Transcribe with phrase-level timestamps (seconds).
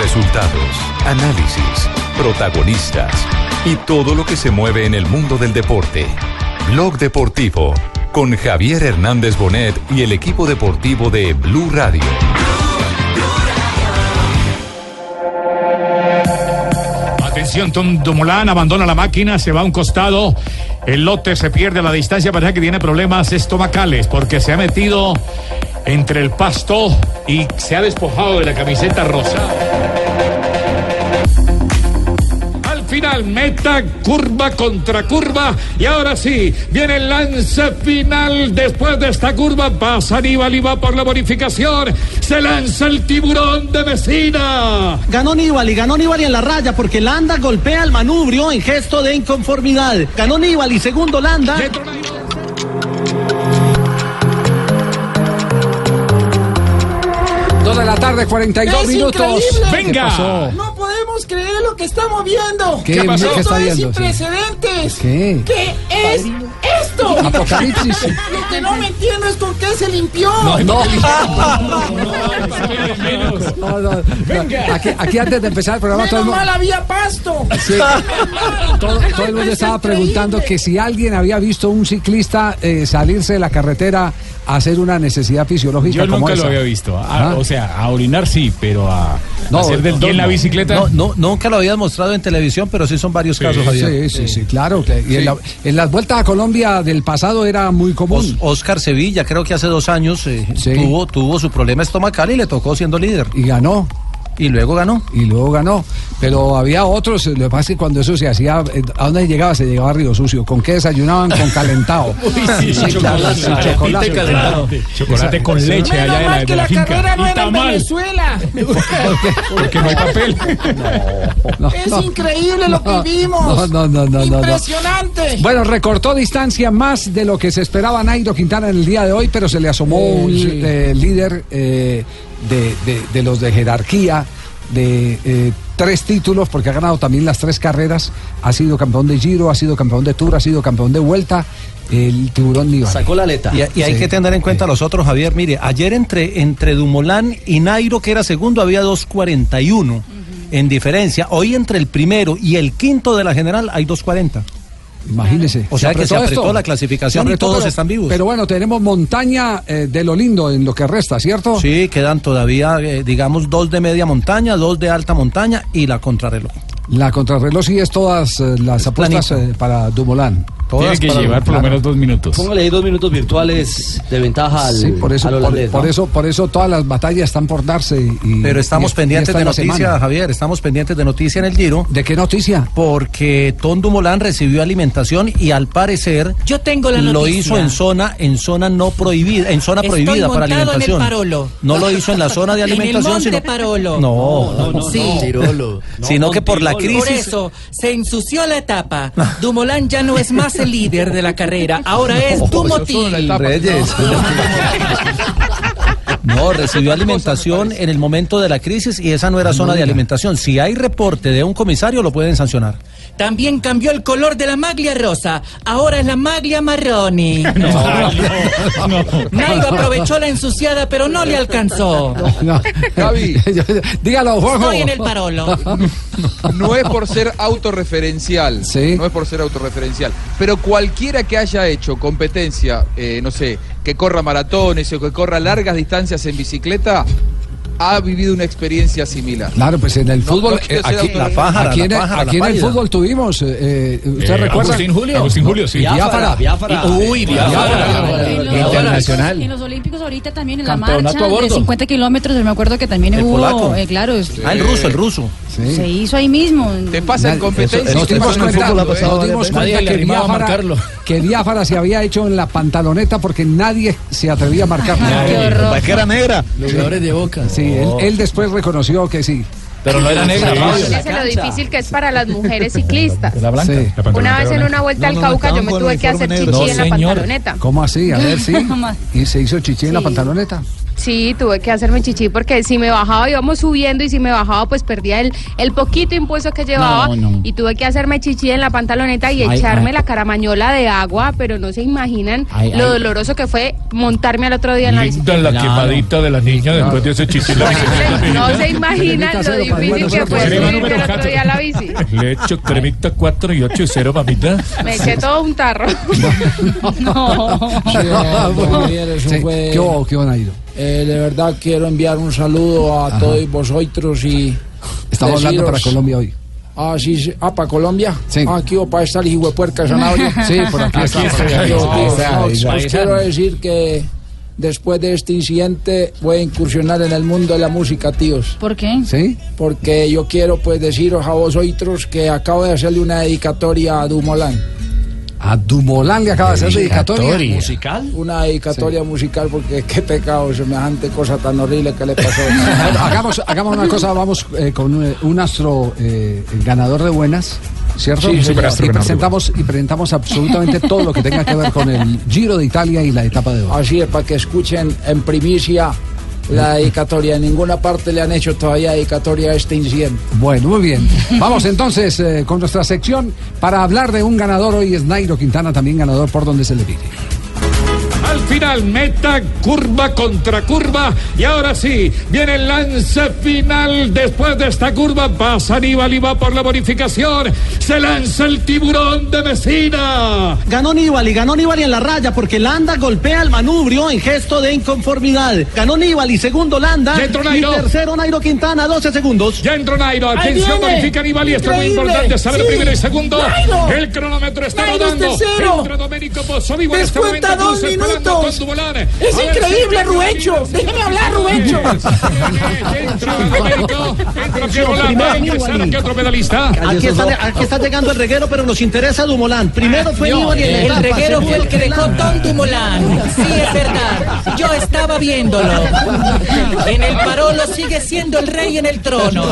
[0.00, 0.76] Resultados,
[1.06, 3.12] análisis, protagonistas
[3.64, 6.06] y todo lo que se mueve en el mundo del deporte.
[6.70, 7.74] Blog Deportivo
[8.12, 12.04] con Javier Hernández Bonet y el equipo deportivo de Blue Radio.
[17.24, 20.32] Atención, Tom Dumoulin abandona la máquina, se va a un costado.
[20.86, 24.56] El lote se pierde a la distancia, parece que tiene problemas estomacales porque se ha
[24.56, 25.14] metido
[25.84, 26.96] entre el pasto
[27.26, 29.87] y se ha despojado de la camiseta rosa.
[32.98, 35.54] Final, meta, curva contra curva.
[35.78, 38.52] Y ahora sí, viene el lance final.
[38.52, 41.94] Después de esta curva, pasa Aníbal y va por la bonificación.
[42.20, 44.98] Se lanza el tiburón de Mesina.
[45.08, 49.14] Ganó Nibali, ganó Nibali en la raya porque Landa golpea el manubrio en gesto de
[49.14, 49.96] inconformidad.
[50.16, 51.56] Ganó Nibali, segundo Landa.
[57.64, 59.14] Dos de la tarde, 42 Es minutos.
[59.20, 59.70] increíble.
[59.70, 60.50] Venga.
[61.18, 62.82] Podemos creer lo que estamos viendo.
[62.84, 63.24] ¿Qué- ¿Qué pasó?
[63.34, 64.94] qué Esto está es sin precedentes.
[65.00, 65.42] ¿Qué?
[65.44, 65.74] ¿Qué
[66.14, 66.22] es
[66.82, 67.18] esto?
[67.18, 67.96] Apocalipsis.
[68.32, 70.30] Lo que no me entiendo es con qué se limpió.
[70.42, 70.82] No, no.
[73.58, 74.02] No, no, no.
[74.74, 77.46] Aquí, aquí antes de empezar el programa, todo el, Menos mu- mal había pasto.
[77.66, 77.74] sí,
[78.80, 83.34] todo, todo el mundo estaba preguntando que si alguien había visto un ciclista eh, salirse
[83.34, 84.12] de la carretera
[84.46, 86.42] a hacer una necesidad fisiológica Yo como nunca esa.
[86.44, 86.96] lo había visto.
[86.96, 87.34] A- Ah.
[87.36, 89.18] O sea, a orinar sí, pero a
[89.50, 90.74] No, hacer del en la bicicleta.
[90.74, 94.08] No, no, nunca lo habías mostrado en televisión, pero sí son varios casos, Javier.
[94.10, 94.84] Sí, sí, sí, claro.
[94.84, 98.18] que- y en, la- en las vueltas a Colombia del pasado era muy común.
[98.18, 100.74] Os- Oscar Sevilla, creo que hace dos años eh, Sí.
[100.74, 103.26] tuvo, tuvo su problema estomacal y le tocó siendo líder.
[103.34, 103.86] y ganó.
[104.38, 105.02] Y luego ganó.
[105.12, 105.84] y luego ganó.
[106.20, 109.26] Pero había otros, lo que pasa es que cuando eso se hacía, eh, ¿a dónde
[109.28, 109.54] llegaba?
[109.54, 110.44] Se llegaba a Río Sucio.
[110.44, 111.30] ¿Con qué desayunaban?
[111.30, 112.14] Con calentado.
[112.60, 114.82] sí, claro, sí, chocolate.
[114.96, 116.84] Chocolate con leche Menos allá de la, de que la la, finca.
[116.86, 118.38] carrera no Y era en Venezuela.
[119.50, 120.36] porque no hay papel.
[121.58, 122.02] No, Es no.
[122.02, 123.70] increíble lo que vimos.
[123.70, 124.36] no, no, no, no, no.
[124.38, 125.38] Impresionante.
[125.40, 129.12] Bueno, recortó distancia más de lo que se esperaba Nairo Quintana en el día de
[129.12, 132.04] hoy, pero se le asomó un eh, líder eh,
[132.48, 134.24] de, de- de los de jerarquía,
[134.74, 138.12] de eh, tres títulos, porque ha ganado también las tres carreras,
[138.42, 141.44] ha sido campeón de Giro, ha sido campeón de Tour, ha sido campeón de Vuelta,
[141.90, 142.92] el tiburón Nibali.
[142.92, 143.50] Sacó la aleta.
[143.54, 143.98] Y, y hay Sí.
[144.00, 145.34] que tener en cuenta a los otros, Javier.
[145.34, 150.02] Mire, ayer entre, entre Dumolán y Nairo, que era segundo, había 2.41
[150.50, 151.28] en diferencia.
[151.30, 154.42] Hoy entre el primero y el quinto de la general hay 2.40.
[155.08, 155.66] Imagínese.
[155.70, 156.52] O sea que se apretó esto.
[156.52, 158.08] la clasificación Se y todos pero- están vivos.
[158.08, 161.60] Pero bueno, tenemos montaña eh, de lo lindo en lo que resta, ¿cierto?
[161.60, 165.98] Sí, quedan todavía, eh, digamos, dos de media montaña, dos de alta montaña y la
[165.98, 166.52] contrarreloj.
[166.90, 170.46] La contrarreloj sí es todas eh, las apuestas para Dumolán.
[170.68, 172.36] Tiene Todas que para- llevar por lo menos dos minutos.
[172.36, 175.90] Póngale ahí dos minutos virtuales de ventaja al, Sí, por eso, al holandés, por ¿no?
[175.90, 178.00] eso, por eso todas las batallas están por darse.
[178.22, 179.98] Y, Pero estamos y- pendientes de noticia, semana.
[180.00, 181.86] Javier, estamos pendientes de noticia en el Giro.
[181.88, 182.68] ¿De qué noticia?
[182.74, 187.40] Porque Tom Dumoulin recibió alimentación y al parecer Yo tengo la lo noticia.
[187.40, 190.68] hizo en zona en zona no prohibida, en zona Estoy prohibida para montado en el
[190.68, 190.98] alimentación.
[191.00, 191.48] Parolo.
[191.62, 194.00] No lo hizo en la zona de En el alimentación, monte sino Parolo.
[194.00, 195.02] No, no, no, sí.
[195.20, 195.80] Tirolo.
[196.02, 196.98] sino que por la Montirolo.
[196.98, 199.12] Por crisis eso se ensució la etapa.
[199.40, 203.28] Dumoulin ya no es más el líder de la carrera, ahora es Dumotil.
[203.38, 203.94] Reyes.
[206.22, 209.82] No, recibió alimentación en el momento de la crisis y esa no era zona de
[209.82, 210.36] alimentación.
[210.36, 212.74] Si hay reporte de un comisario, lo pueden sancionar.
[213.18, 215.42] También cambió el color de la maglia rosa.
[215.64, 217.42] Ahora es la maglia marroni.
[219.32, 222.14] Nairo aprovechó la ensuciada, pero no le alcanzó.
[222.42, 222.62] No.
[224.02, 224.70] Dígalo, Juanjo.
[224.70, 225.58] Estoy en el Parolo.
[226.54, 228.64] No es por ser autorreferencial.
[228.64, 228.96] Sí.
[228.96, 230.12] No es por ser autorreferencial.
[230.38, 235.40] Pero cualquiera que haya hecho competencia, eh, no sé, que corra maratones o que corra
[235.40, 237.04] largas distancias en bicicleta,
[237.78, 239.52] ha vivido una experiencia similar.
[239.52, 242.02] Claro, pues en el fútbol, no eh, aquí, autor- La pájara, aquí en, la el-
[242.02, 242.68] pájara, aquí la en el pálida.
[242.68, 244.72] fútbol tuvimos, eh, eh, ¿usted Eh, recuerda?
[244.74, 245.16] Agustín Julio.
[245.18, 245.78] Agustín Julio, sí.
[245.78, 246.34] Biafara.
[246.36, 246.84] Biafara.
[246.86, 248.28] Uy, Biafara.
[248.30, 249.42] En los, Internacional.
[249.42, 252.78] En los Olímpicos ahorita también en la Campeonato marcha de 50 kilómetros, yo me acuerdo
[252.78, 253.74] que también El hubo, polaco.
[253.74, 254.14] eh, claro,
[254.44, 255.30] Ah, el ruso, el ruso.
[255.58, 255.74] Sí.
[255.76, 256.70] se hizo ahí mismo.
[256.90, 257.94] Te pasa en competencia.
[257.94, 260.76] Nos dimos el cuenta, que Biafara, marcarlo.
[261.04, 265.06] que Biafara se había hecho en la pantaloneta porque nadie se atrevía a marcarlo.
[265.26, 265.80] Qué horror.
[265.80, 266.44] que era negra.
[266.58, 267.48] Los jugadores de Boca.
[267.48, 269.44] Sí, él, él después reconoció que sí.
[269.84, 270.52] Pero no era negra.
[270.74, 273.40] Fíjese lo difícil que es para las mujeres ciclistas.
[273.40, 273.72] La blanca.
[273.72, 273.92] Sí.
[273.96, 276.70] La Una vez en una vuelta No, al Cauca yo me tuve que hacer chichi
[276.70, 277.56] en la pantaloneta.
[277.58, 278.12] ¿Cómo así?
[278.12, 278.52] A ver, sí.
[278.66, 278.88] ¿Cómo?
[279.14, 280.62] ¿Y se hizo chichi en la pantaloneta?
[281.08, 284.66] Sí, tuve que hacerme chichi porque si me bajaba íbamos subiendo y si me bajaba
[284.68, 287.40] pues perdía el, el poquito impulso que llevaba No, no.
[287.44, 289.94] y tuve que hacerme chichi en la pantaloneta y Ay, echarme ay.
[289.94, 292.90] la caramañola de agua, pero no se imaginan Ay, lo ay.
[292.90, 295.16] doloroso que fue montarme al otro día en la bici.
[295.16, 297.54] Linda la quemadita de la niña después de ese chiste.
[298.34, 301.90] No se imaginan lo difícil que fue subirme el otro día a la bici.
[302.12, 304.58] Le echo cremita 4 y 8 y 0, mamita.
[304.84, 305.86] Me eché todo un tarro.
[307.00, 307.58] no.
[308.90, 310.52] Eso Sí, fue- ¿Qué hubo, qué hubo, Nairo?
[310.78, 314.56] Eh, de verdad quiero enviar un saludo a todos vosotros y.
[315.10, 316.34] Estamos hablando para deciros- Colombia hoy.
[316.76, 317.32] Ah, sí, sí.
[317.40, 318.14] Ah, para Colombia.
[318.28, 318.44] Sí.
[318.46, 320.32] Ah, aquí para estar el hijuepuerca de Sanabria.
[320.46, 321.66] Sí, por aquí por aquí está.
[321.66, 322.52] No, está, os
[322.84, 322.98] está.
[322.98, 324.04] quiero decir que
[324.56, 328.56] después de este incidente voy a incursionar en el mundo de la música, tíos.
[328.60, 329.02] ¿Por qué?
[329.04, 329.36] ¿Sí?
[329.56, 334.60] Porque yo quiero pues deciros a vosotros que acabo de hacerle una dedicatoria a Dumoulin.
[335.40, 337.54] A Dumolán le acaba de hacer dedicatoria.
[337.54, 338.10] ¿Musical?
[338.14, 342.28] Una dedicatoria musical porque qué pecado, semejante cosa tan horrible que le pasó.
[342.82, 347.58] Bueno, hagamos, hagamos una cosa, vamos eh, con eh, un astro eh, ganador de buenas.
[347.96, 348.30] ¿Cierto?
[348.30, 348.54] Sí, y
[348.88, 353.02] presentamos, y presentamos absolutamente todo lo que tenga que ver con el Giro de Italia
[353.02, 353.70] y la etapa de hoy.
[353.72, 355.90] Así es, para que escuchen en primicia
[356.50, 357.36] la dedicatoria.
[357.36, 360.20] En ninguna parte le han hecho todavía dedicatoria a este incidente.
[360.34, 361.08] Bueno, muy bien.
[361.38, 364.74] Vamos entonces eh, con nuestra sección para hablar de un ganador.
[364.74, 366.98] Hoy es Nairo Quintana, también ganador por donde se le pide.
[368.38, 371.12] Al final, meta, curva contra curva.
[371.36, 374.14] Y ahora sí, viene el lance final.
[374.14, 377.52] Después de esta curva, pasa Aníbal y va por la bonificación.
[377.80, 380.56] Se lanza el tiburón de Mesina.
[380.66, 384.72] Ganó Nibali, ganó Nibali en la raya porque Landa golpea al manubrio en gesto de
[384.72, 385.56] inconformidad.
[385.74, 387.16] Ganó Nibali, segundo Landa.
[387.18, 387.72] Ya entró y Nairo.
[387.72, 389.62] tercero Nairo Quintana, 12 segundos.
[389.62, 390.30] Ya entró Nairo.
[390.30, 392.66] Atención, bonifica Aníbal y esto es muy importante saber Sí.
[392.68, 393.46] primero y segundo.
[393.46, 393.88] Nairo.
[393.90, 395.36] El cronómetro está Nairo es rodando.
[395.38, 395.78] tercero.
[395.80, 397.48] Entra Domenico Pozzo vivo en este momento.
[397.56, 399.08] dos esperando minutos.
[399.20, 399.98] Es A increíble.
[399.98, 400.72] Aníbal.
[400.72, 402.00] Déjeme hablar, Nibali.
[406.86, 409.70] aquí está, aquí está llegando el reguero, pero nos interesa Dumolán.
[409.70, 413.20] Primero fue Nibali El etapa, reguero fue el que dejó Tom Dumoulin.
[413.34, 414.56] Sí, es verdad.
[414.56, 415.72] Yo estaba viéndolo.
[416.86, 419.46] En el Parolo sigue siendo el rey en el trono.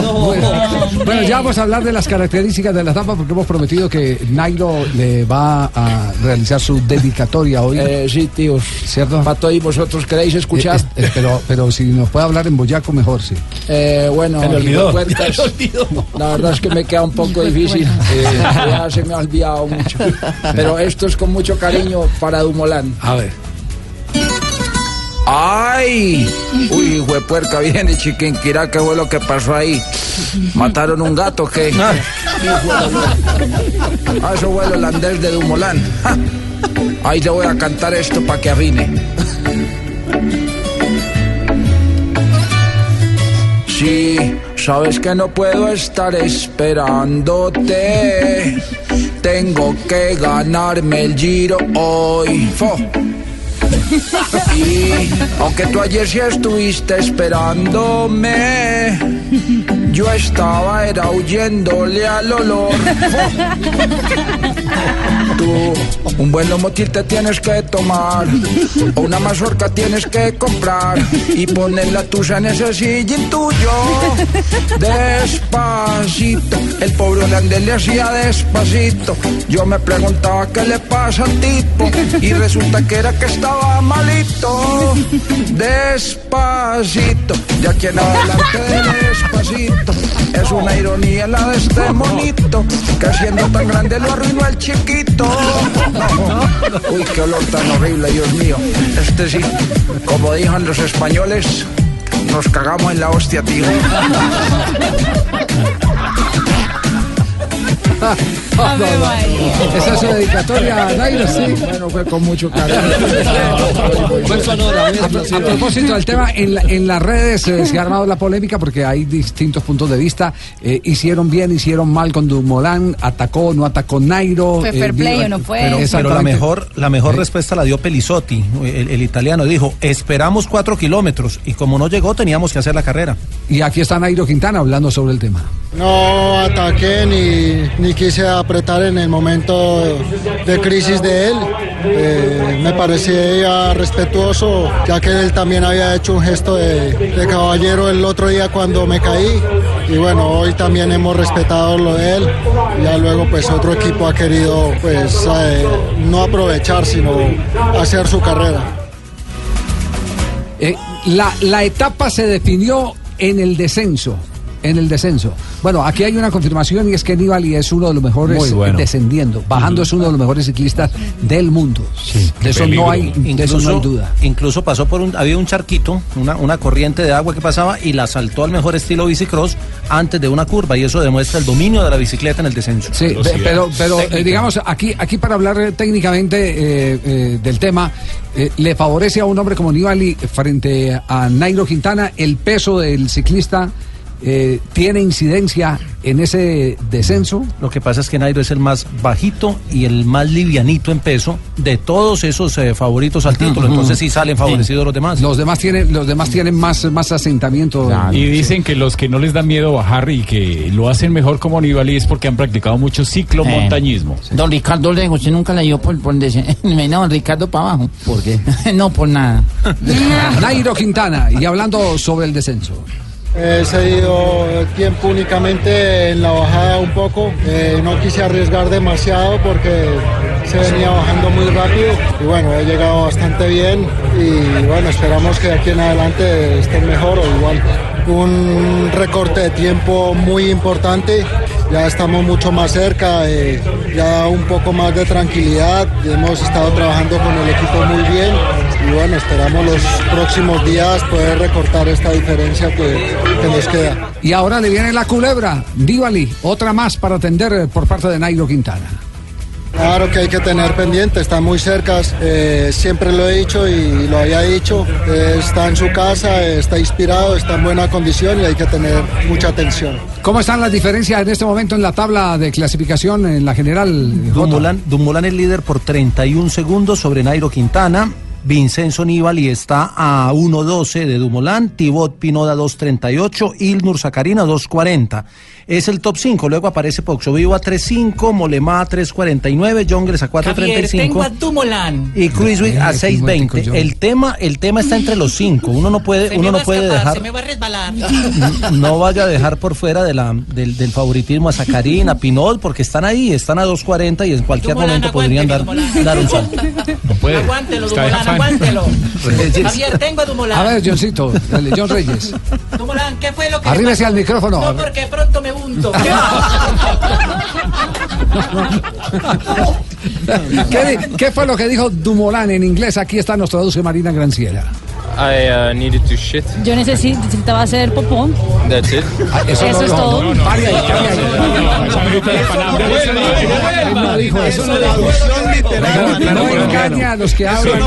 [1.04, 4.18] Bueno, ya vamos a hablar de las características de la etapa porque hemos prometido que
[4.30, 7.78] Nairo le va a realizar su dedicatoria hoy.
[7.78, 8.28] Eh, sí,
[8.60, 9.22] ¿Cierto?
[9.22, 10.80] Para todos vosotros queréis escuchar.
[10.96, 13.34] Eh, eh, pero, pero si nos puede hablar en boyaco, mejor, sí.
[13.68, 14.92] Eh, bueno, le olvidó.
[16.18, 17.86] la verdad es que me queda un poco difícil.
[18.12, 19.98] Eh, ya se me ha olvidado mucho.
[20.54, 22.94] Pero esto es con mucho cariño para Dumolán.
[23.00, 23.45] A ver.
[25.26, 26.30] ¡Ay!
[26.70, 29.82] Uy, huepuerca, viene Chiquinquirá, ¿qué fue lo que pasó ahí?
[30.54, 31.72] ¿Mataron un gato qué?
[34.22, 35.82] Ah, eso fue el holandés de Dumolán.
[36.02, 36.16] Ja.
[37.04, 38.88] Ahí le voy a cantar esto para que arruine.
[43.66, 44.18] Sí,
[44.56, 48.56] sabes que no puedo estar esperándote.
[49.22, 52.46] Tengo que ganarme el giro hoy.
[52.56, 52.76] Fo.
[54.56, 55.08] Y
[55.40, 58.98] aunque tú ayer sí estuviste esperándome,
[59.96, 62.74] yo estaba era huyéndole al olor.
[65.38, 65.72] Tú,
[66.18, 68.26] un buen lomotil te tienes que tomar,
[68.94, 70.98] o una mazorca tienes que comprar
[71.34, 73.72] y poner la tuya en ese sillín tuyo.
[74.78, 79.16] Despacito, el pobre holandés le hacía despacito.
[79.48, 81.90] Yo me preguntaba qué le pasa al tipo
[82.20, 84.94] y resulta que era que estaba malito.
[85.52, 88.58] Despacito, de aquí en adelante
[89.08, 89.92] despacito.
[90.34, 92.64] Es una ironía la de este monito,
[93.00, 95.24] que siendo tan grande lo arruinó el chiquito.
[96.90, 98.56] Uy, qué olor tan horrible, Dios mío.
[99.00, 99.40] Este sí,
[100.04, 101.64] como dijan los españoles,
[102.30, 103.64] nos cagamos en la hostia, tío.
[108.56, 109.76] No, no, no.
[109.78, 111.54] Esa es su dedicatoria, Nairo, sí.
[111.64, 112.78] Bueno, fue con mucho cariño.
[115.02, 118.16] A, a propósito del tema, en, la- en las redes eh, se ha armado la
[118.16, 120.32] polémica porque hay distintos puntos de vista.
[120.62, 124.60] Eh, hicieron bien, hicieron mal con Dumoulin, atacó, no atacó Nairo.
[124.60, 125.58] Fue fair eh, play o no fue.
[125.60, 129.44] Pero, pero la mejor, la mejor respuesta la dio Pelizotti, el, el italiano.
[129.44, 133.16] Dijo, esperamos cuatro kilómetros y como no llegó teníamos que hacer la carrera.
[133.48, 135.44] Y aquí está Nairo Quintana hablando sobre el tema.
[135.76, 139.84] No ataqué ni, ni quise apretar en el momento
[140.46, 141.34] de crisis de él.
[141.84, 147.88] Eh, me parecía respetuoso, ya que él también había hecho un gesto de, de caballero
[147.88, 149.42] el otro día cuando me caí.
[149.88, 152.26] Y bueno, hoy también hemos respetado lo de él.
[152.82, 155.66] Ya luego pues otro equipo ha querido pues eh,
[156.04, 157.10] no aprovechar, sino
[157.78, 158.62] hacer su carrera.
[160.60, 160.74] Eh,
[161.06, 164.16] La, la etapa se definió en el descenso.
[164.66, 165.32] En el descenso.
[165.62, 168.76] Bueno, aquí hay una confirmación y es que Nibali es uno de los mejores bueno.
[168.78, 169.42] descendiendo.
[169.48, 170.90] Bajando es uno de los mejores ciclistas
[171.22, 171.82] del mundo.
[172.42, 174.12] de eso no hay, de eso no hay duda.
[174.22, 177.92] Incluso pasó por un, había un charquito, una, una corriente de agua que pasaba y
[177.92, 179.56] la saltó al mejor estilo bicicross
[179.88, 182.90] antes de una curva y eso demuestra el dominio de la bicicleta en el descenso.
[182.92, 186.36] Sí, pe- pero, pero eh, digamos, aquí, aquí para hablar eh, técnicamente
[186.94, 187.90] eh, eh, del tema,
[188.34, 193.08] eh, le favorece a un hombre como Nibali frente a Nairo Quintana el peso del
[193.08, 193.70] ciclista.
[194.22, 197.44] Eh, ¿Tiene incidencia en ese descenso?
[197.60, 201.00] Lo que pasa es que Nairo es el más bajito y el más livianito en
[201.00, 203.66] peso de todos esos eh, favoritos al título.
[203.68, 205.20] Entonces sí salen favorecidos los demás.
[205.20, 207.90] Los demás tienen, los demás tienen más, más asentamiento.
[208.12, 211.38] Y dicen que los que no les da miedo bajar y que lo hacen mejor
[211.38, 214.16] como Nibali es porque han practicado mucho ciclomontañismo.
[214.32, 216.14] Don Ricardo Lego, usted nunca la dio por, por
[216.62, 217.90] No, don Ricardo para abajo.
[218.04, 218.40] ¿Por qué?
[218.74, 219.42] no, por nada.
[220.40, 222.84] Nairo Quintana, y hablando sobre el descenso.
[223.38, 227.30] He cedido tiempo únicamente en la bajada un poco.
[227.46, 229.90] Eh, no quise arriesgar demasiado porque
[230.46, 231.92] se venía bajando muy rápido.
[232.18, 233.86] Y bueno, he llegado bastante bien
[234.18, 237.62] y bueno, esperamos que de aquí en adelante estén mejor o igual.
[238.06, 241.26] Un recorte de tiempo muy importante.
[241.70, 243.60] Ya estamos mucho más cerca, eh,
[243.94, 245.88] ya un poco más de tranquilidad.
[246.06, 248.34] Hemos estado trabajando con el equipo muy bien
[248.88, 249.82] y bueno, esperamos los
[250.12, 254.10] próximos días poder recortar esta diferencia que, nos queda.
[254.22, 258.18] Y ahora le viene la culebra, Nibali, otra más para atender eh, por parte de
[258.18, 259.05] Nairo Quintana.
[259.76, 264.08] Claro que hay que tener pendiente, están muy cerca, eh, siempre lo he dicho y
[264.08, 268.40] lo había dicho, eh, está en su casa, eh, está inspirado, está en buena condición
[268.40, 269.98] y hay que tener mucha atención.
[270.22, 274.32] ¿Cómo están las diferencias en este momento en la tabla de clasificación en la general?
[274.32, 278.10] Dumoulin, Dumoulin es líder por 31 segundos sobre Nairo Quintana.
[278.44, 285.24] Vincenzo Nibali está a 1.12 de Dumoulin, Thibaut Pinoda 2.38, Ilnur Sacarina 2.40.
[285.68, 290.28] Es el top 5, luego aparece Poxo Vivo a 3.5, Molema a 3.49, Jongles a
[290.28, 292.12] Javier, tengo a 4.35 Dumoulin.
[292.14, 293.62] y Cruisewick a Ay, qué momentico, 6.20.
[293.62, 293.74] yo.
[293.74, 295.72] El tema, el tema está entre los cinco.
[295.72, 297.94] Uno no puede, Se uno no puede escapar, dejar se me va a resbalar.
[298.74, 302.60] no vaya a dejar por fuera de la, del, del favoritismo a Sacarina, a Pinot,
[302.60, 305.64] porque están ahí, están a 2.40 y en cualquier Dumoulin, momento podrían dar,
[306.04, 306.62] dar un salto.
[307.20, 307.38] puede.
[307.38, 308.28] Aguántelo, afán.
[308.28, 308.86] aguántelo.
[309.24, 309.62] Reyes.
[309.64, 310.56] Javier, tengo a Dumoulin.
[310.56, 312.32] A ver, Johncito, dale, John Reyes.
[312.78, 314.06] Dumoulin, ¿qué fue lo que Arríbese pasó?
[314.06, 314.60] al micrófono.
[314.60, 315.92] No, porque pronto me unto.
[320.70, 322.96] ¿Qué, qué fue lo que dijo Dumoulin en inglés?
[322.96, 324.64] Aquí está, nos traduce Marina Granciera.
[325.16, 326.44] I uh, needed to shit.
[326.62, 328.28] Yo necesi- necesitaba hacer popó.
[328.68, 329.02] That's it.
[329.48, 330.22] Eso es todo.
[333.94, 334.66] No dijo eso.
[334.66, 337.80] No, no engaña a los que hablan.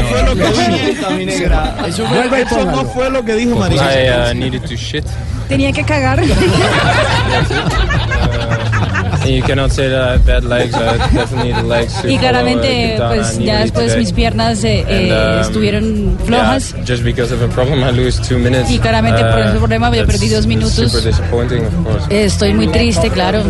[2.09, 2.85] Vuelva y póngalo.
[2.85, 5.05] fue lo que dijo I uh, to shit.
[5.47, 6.23] Tenía que cagar.
[6.23, 6.31] I.
[8.91, 9.41] I Y
[12.15, 14.83] uh, claramente, pues and ya después mis piernas eh,
[15.41, 16.73] estuvieron flojas.
[16.73, 18.69] Yeah, just because of a problem, I lose two minutes.
[18.69, 20.91] Y claramente por ese problema yo perdí dos minutos.
[20.91, 22.07] Super disappointing, of course.
[22.25, 23.41] Estoy muy triste, claro.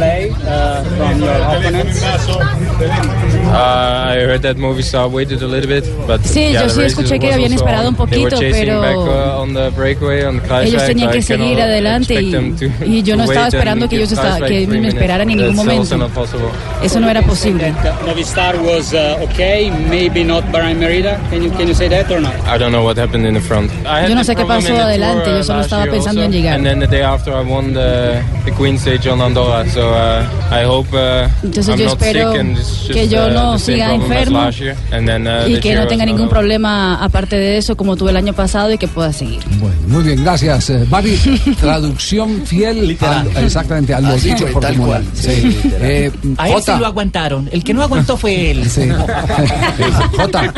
[3.49, 7.19] Uh, I heard that Movistar waited a little bit, but Sí, yeah, yo sí escuché
[7.19, 11.11] que habían esperado un poquito, pero back, uh, on the breakaway, on the ellos tenían
[11.11, 14.79] que seguir adelante y, y yo no estaba and esperando que ellos esta- Kruiswijk que
[14.79, 15.97] me esperaran en ningún Also momento.
[15.97, 16.49] not possible.
[16.83, 17.73] Eso no era posible.
[18.05, 21.19] Movistar was uh, okay, maybe not Bahrain Merida.
[21.29, 22.33] Can you can you say that or not?
[22.47, 23.71] I don't know what happened in the front.
[24.07, 26.23] Yo no sé qué pasó in the adelante, yo solo estaba pensando also.
[26.23, 26.55] en llegar.
[26.55, 30.25] And then the day after I won the, the Queen Stage on Andorra, so uh,
[30.51, 33.29] I hope uh, Entonces I'm yo not espero sick and it's just que yo uh,
[33.29, 34.75] no the siga enfermo last year.
[34.91, 38.17] And then, uh, y que no tenga ningún problema aparte de eso como tuve el
[38.17, 39.41] año pasado y que pueda seguir.
[39.59, 40.69] Bueno, muy bien, gracias.
[40.69, 41.15] Eh, Mari,
[41.59, 45.05] traducción fiel al- exactamente a lo dicho por tal cual.
[45.13, 45.38] Sí.
[45.81, 47.49] Eh, A él sí lo aguantaron.
[47.51, 48.69] El que no aguantó fue él.
[48.69, 48.81] Sí.
[50.17, 50.53] Jota,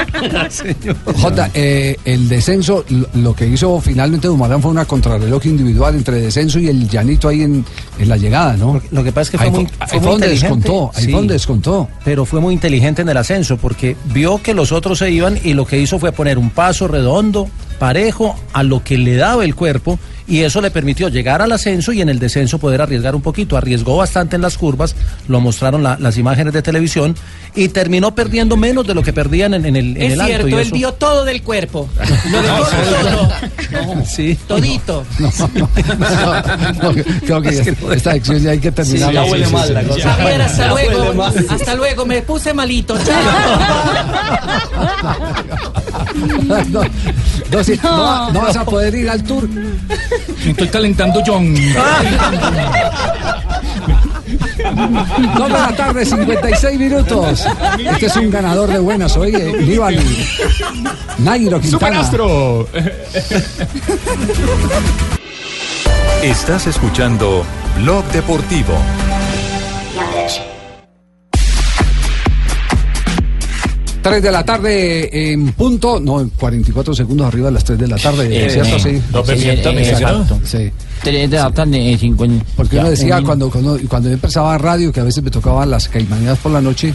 [1.22, 2.84] Jota, eh, el descenso,
[3.14, 7.42] lo, que hizo finalmente Dumoulin fue una contrarreloj individual entre descenso y el llanito ahí
[7.44, 7.66] en,
[8.00, 8.82] en la llegada, ¿no?
[8.92, 10.48] Lo que pasa es que fue ahí muy, fue, fue ahí muy inteligente.
[10.48, 11.12] descontó, ahí Sí.
[11.12, 11.90] fue donde descontó.
[12.04, 15.54] Pero fue muy inteligente en el ascenso porque vio que los otros se iban y
[15.54, 17.48] lo que hizo fue poner un paso redondo,
[17.80, 20.00] parejo, a lo que le daba el cuerpo
[20.32, 23.58] y eso le permitió llegar al ascenso y en el descenso poder arriesgar un poquito.
[23.58, 24.96] Arriesgó bastante en las curvas,
[25.28, 27.16] lo mostraron la- las imágenes de televisión
[27.54, 30.34] y terminó perdiendo menos de lo que perdían en, en el, en Es el alto.
[30.38, 31.90] cierto, él dio todo del cuerpo.
[32.32, 33.30] Lo dejó todo.
[34.06, 34.38] Sí.
[34.48, 35.04] Todito.
[35.20, 35.30] No,
[37.26, 37.50] creo que
[37.94, 39.10] esta sección ya hay que terminar.
[39.10, 40.14] Sí, ya huele mal la cosa.
[40.14, 41.14] Javier, hasta Ya luego.
[41.14, 41.46] mal.
[41.50, 42.96] Hasta luego, me puse malito.
[46.48, 46.82] no, no,
[47.84, 49.48] no va- no vas a poder ir al tour.
[50.46, 51.54] Me estoy calentando John.
[55.38, 57.46] Dos de la tarde, 56 minutos.
[57.80, 60.28] Este es un ganador de buenas, oye, Nibali.
[61.20, 62.04] Nairo Quintana.
[62.04, 62.68] ¡Superastro!
[66.22, 67.44] Estás escuchando
[67.78, 68.74] Blog Deportivo.
[74.02, 77.88] Tres de la tarde en punto, no, en 44 segundos arriba de las 3 de
[77.88, 79.02] la tarde, Eh, eh, Sí.
[79.12, 80.46] dos de ciento, me dice, Exacto, ¿no?
[80.46, 80.72] sí.
[81.04, 82.46] Tres de la tarde, eh, cincuenta.
[82.56, 85.32] Porque uno Ya, decía un- cuando, cuando, cuando yo empezaba radio que a veces me
[85.32, 86.94] tocaban las caimaneadas por la noche.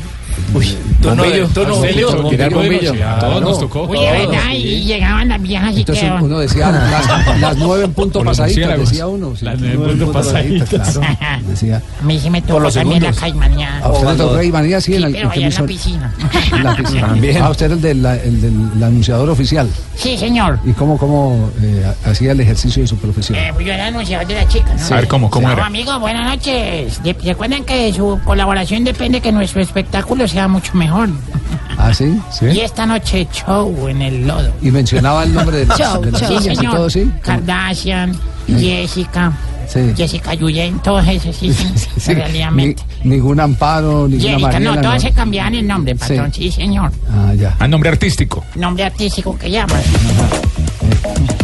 [0.55, 2.93] Uy, tono de- tono bombillo, de bombillo.
[3.09, 3.83] a todos nos tocó.
[3.85, 4.53] Oye, ¿verdad?
[4.53, 6.25] Y llegaban las viejas y Entonces quedaban.
[6.25, 6.71] uno decía
[7.27, 9.33] las, las nueve en punto pasaditas, decía uno.
[9.41, 10.69] Las nueve en punto pasaditas.
[10.69, 11.01] claro.
[11.49, 11.83] Decía.
[12.01, 13.41] A mí sí me tocó los también la segundos.
[13.41, 13.79] caimaneada.
[13.87, 14.81] ¿A usted le tocó caimanía?
[14.81, 16.15] Sí, en la- pero ¿en qué allá en la piscina.
[16.53, 17.07] En la piscina.
[17.09, 17.37] También.
[17.43, 19.69] Ah, usted era el del, la- el del anunciador oficial.
[19.97, 20.59] Sí, señor.
[20.67, 23.39] ¿Y cómo, cómo eh, hacía el ejercicio de su profesión?
[23.39, 24.79] Eh, yo era anunciador de la chica, ¿no?
[24.87, 24.93] Sí.
[24.93, 25.67] A ver, ¿cómo- cómo era?
[25.67, 27.03] amigo, buenas noches.
[27.03, 31.09] De- Recuerden que de su colaboración depende que nuestro espectáculo sea mucho mejor.
[31.79, 32.19] ¿Ah, sí?
[32.43, 34.51] Y esta noche show en el lodo.
[34.63, 37.11] Y mencionaba el nombre de las, de las Sí, sillas y todo, ¿sí?
[37.23, 39.33] Kardashian, Jessica,
[39.69, 39.93] Sí.
[39.97, 41.67] Jessica Yuyen, todos esos, sí, sí,
[41.99, 42.83] Sí, realmente.
[43.03, 44.75] ni- ningún amparo, ninguna Jessica, Mariela.
[44.77, 46.93] no, todas se cambiaban el nombre, patrón, sí, señor.
[47.13, 47.57] Ah, ya.
[47.59, 48.45] A nombre artístico.
[48.55, 49.83] Nombre artístico que llaman.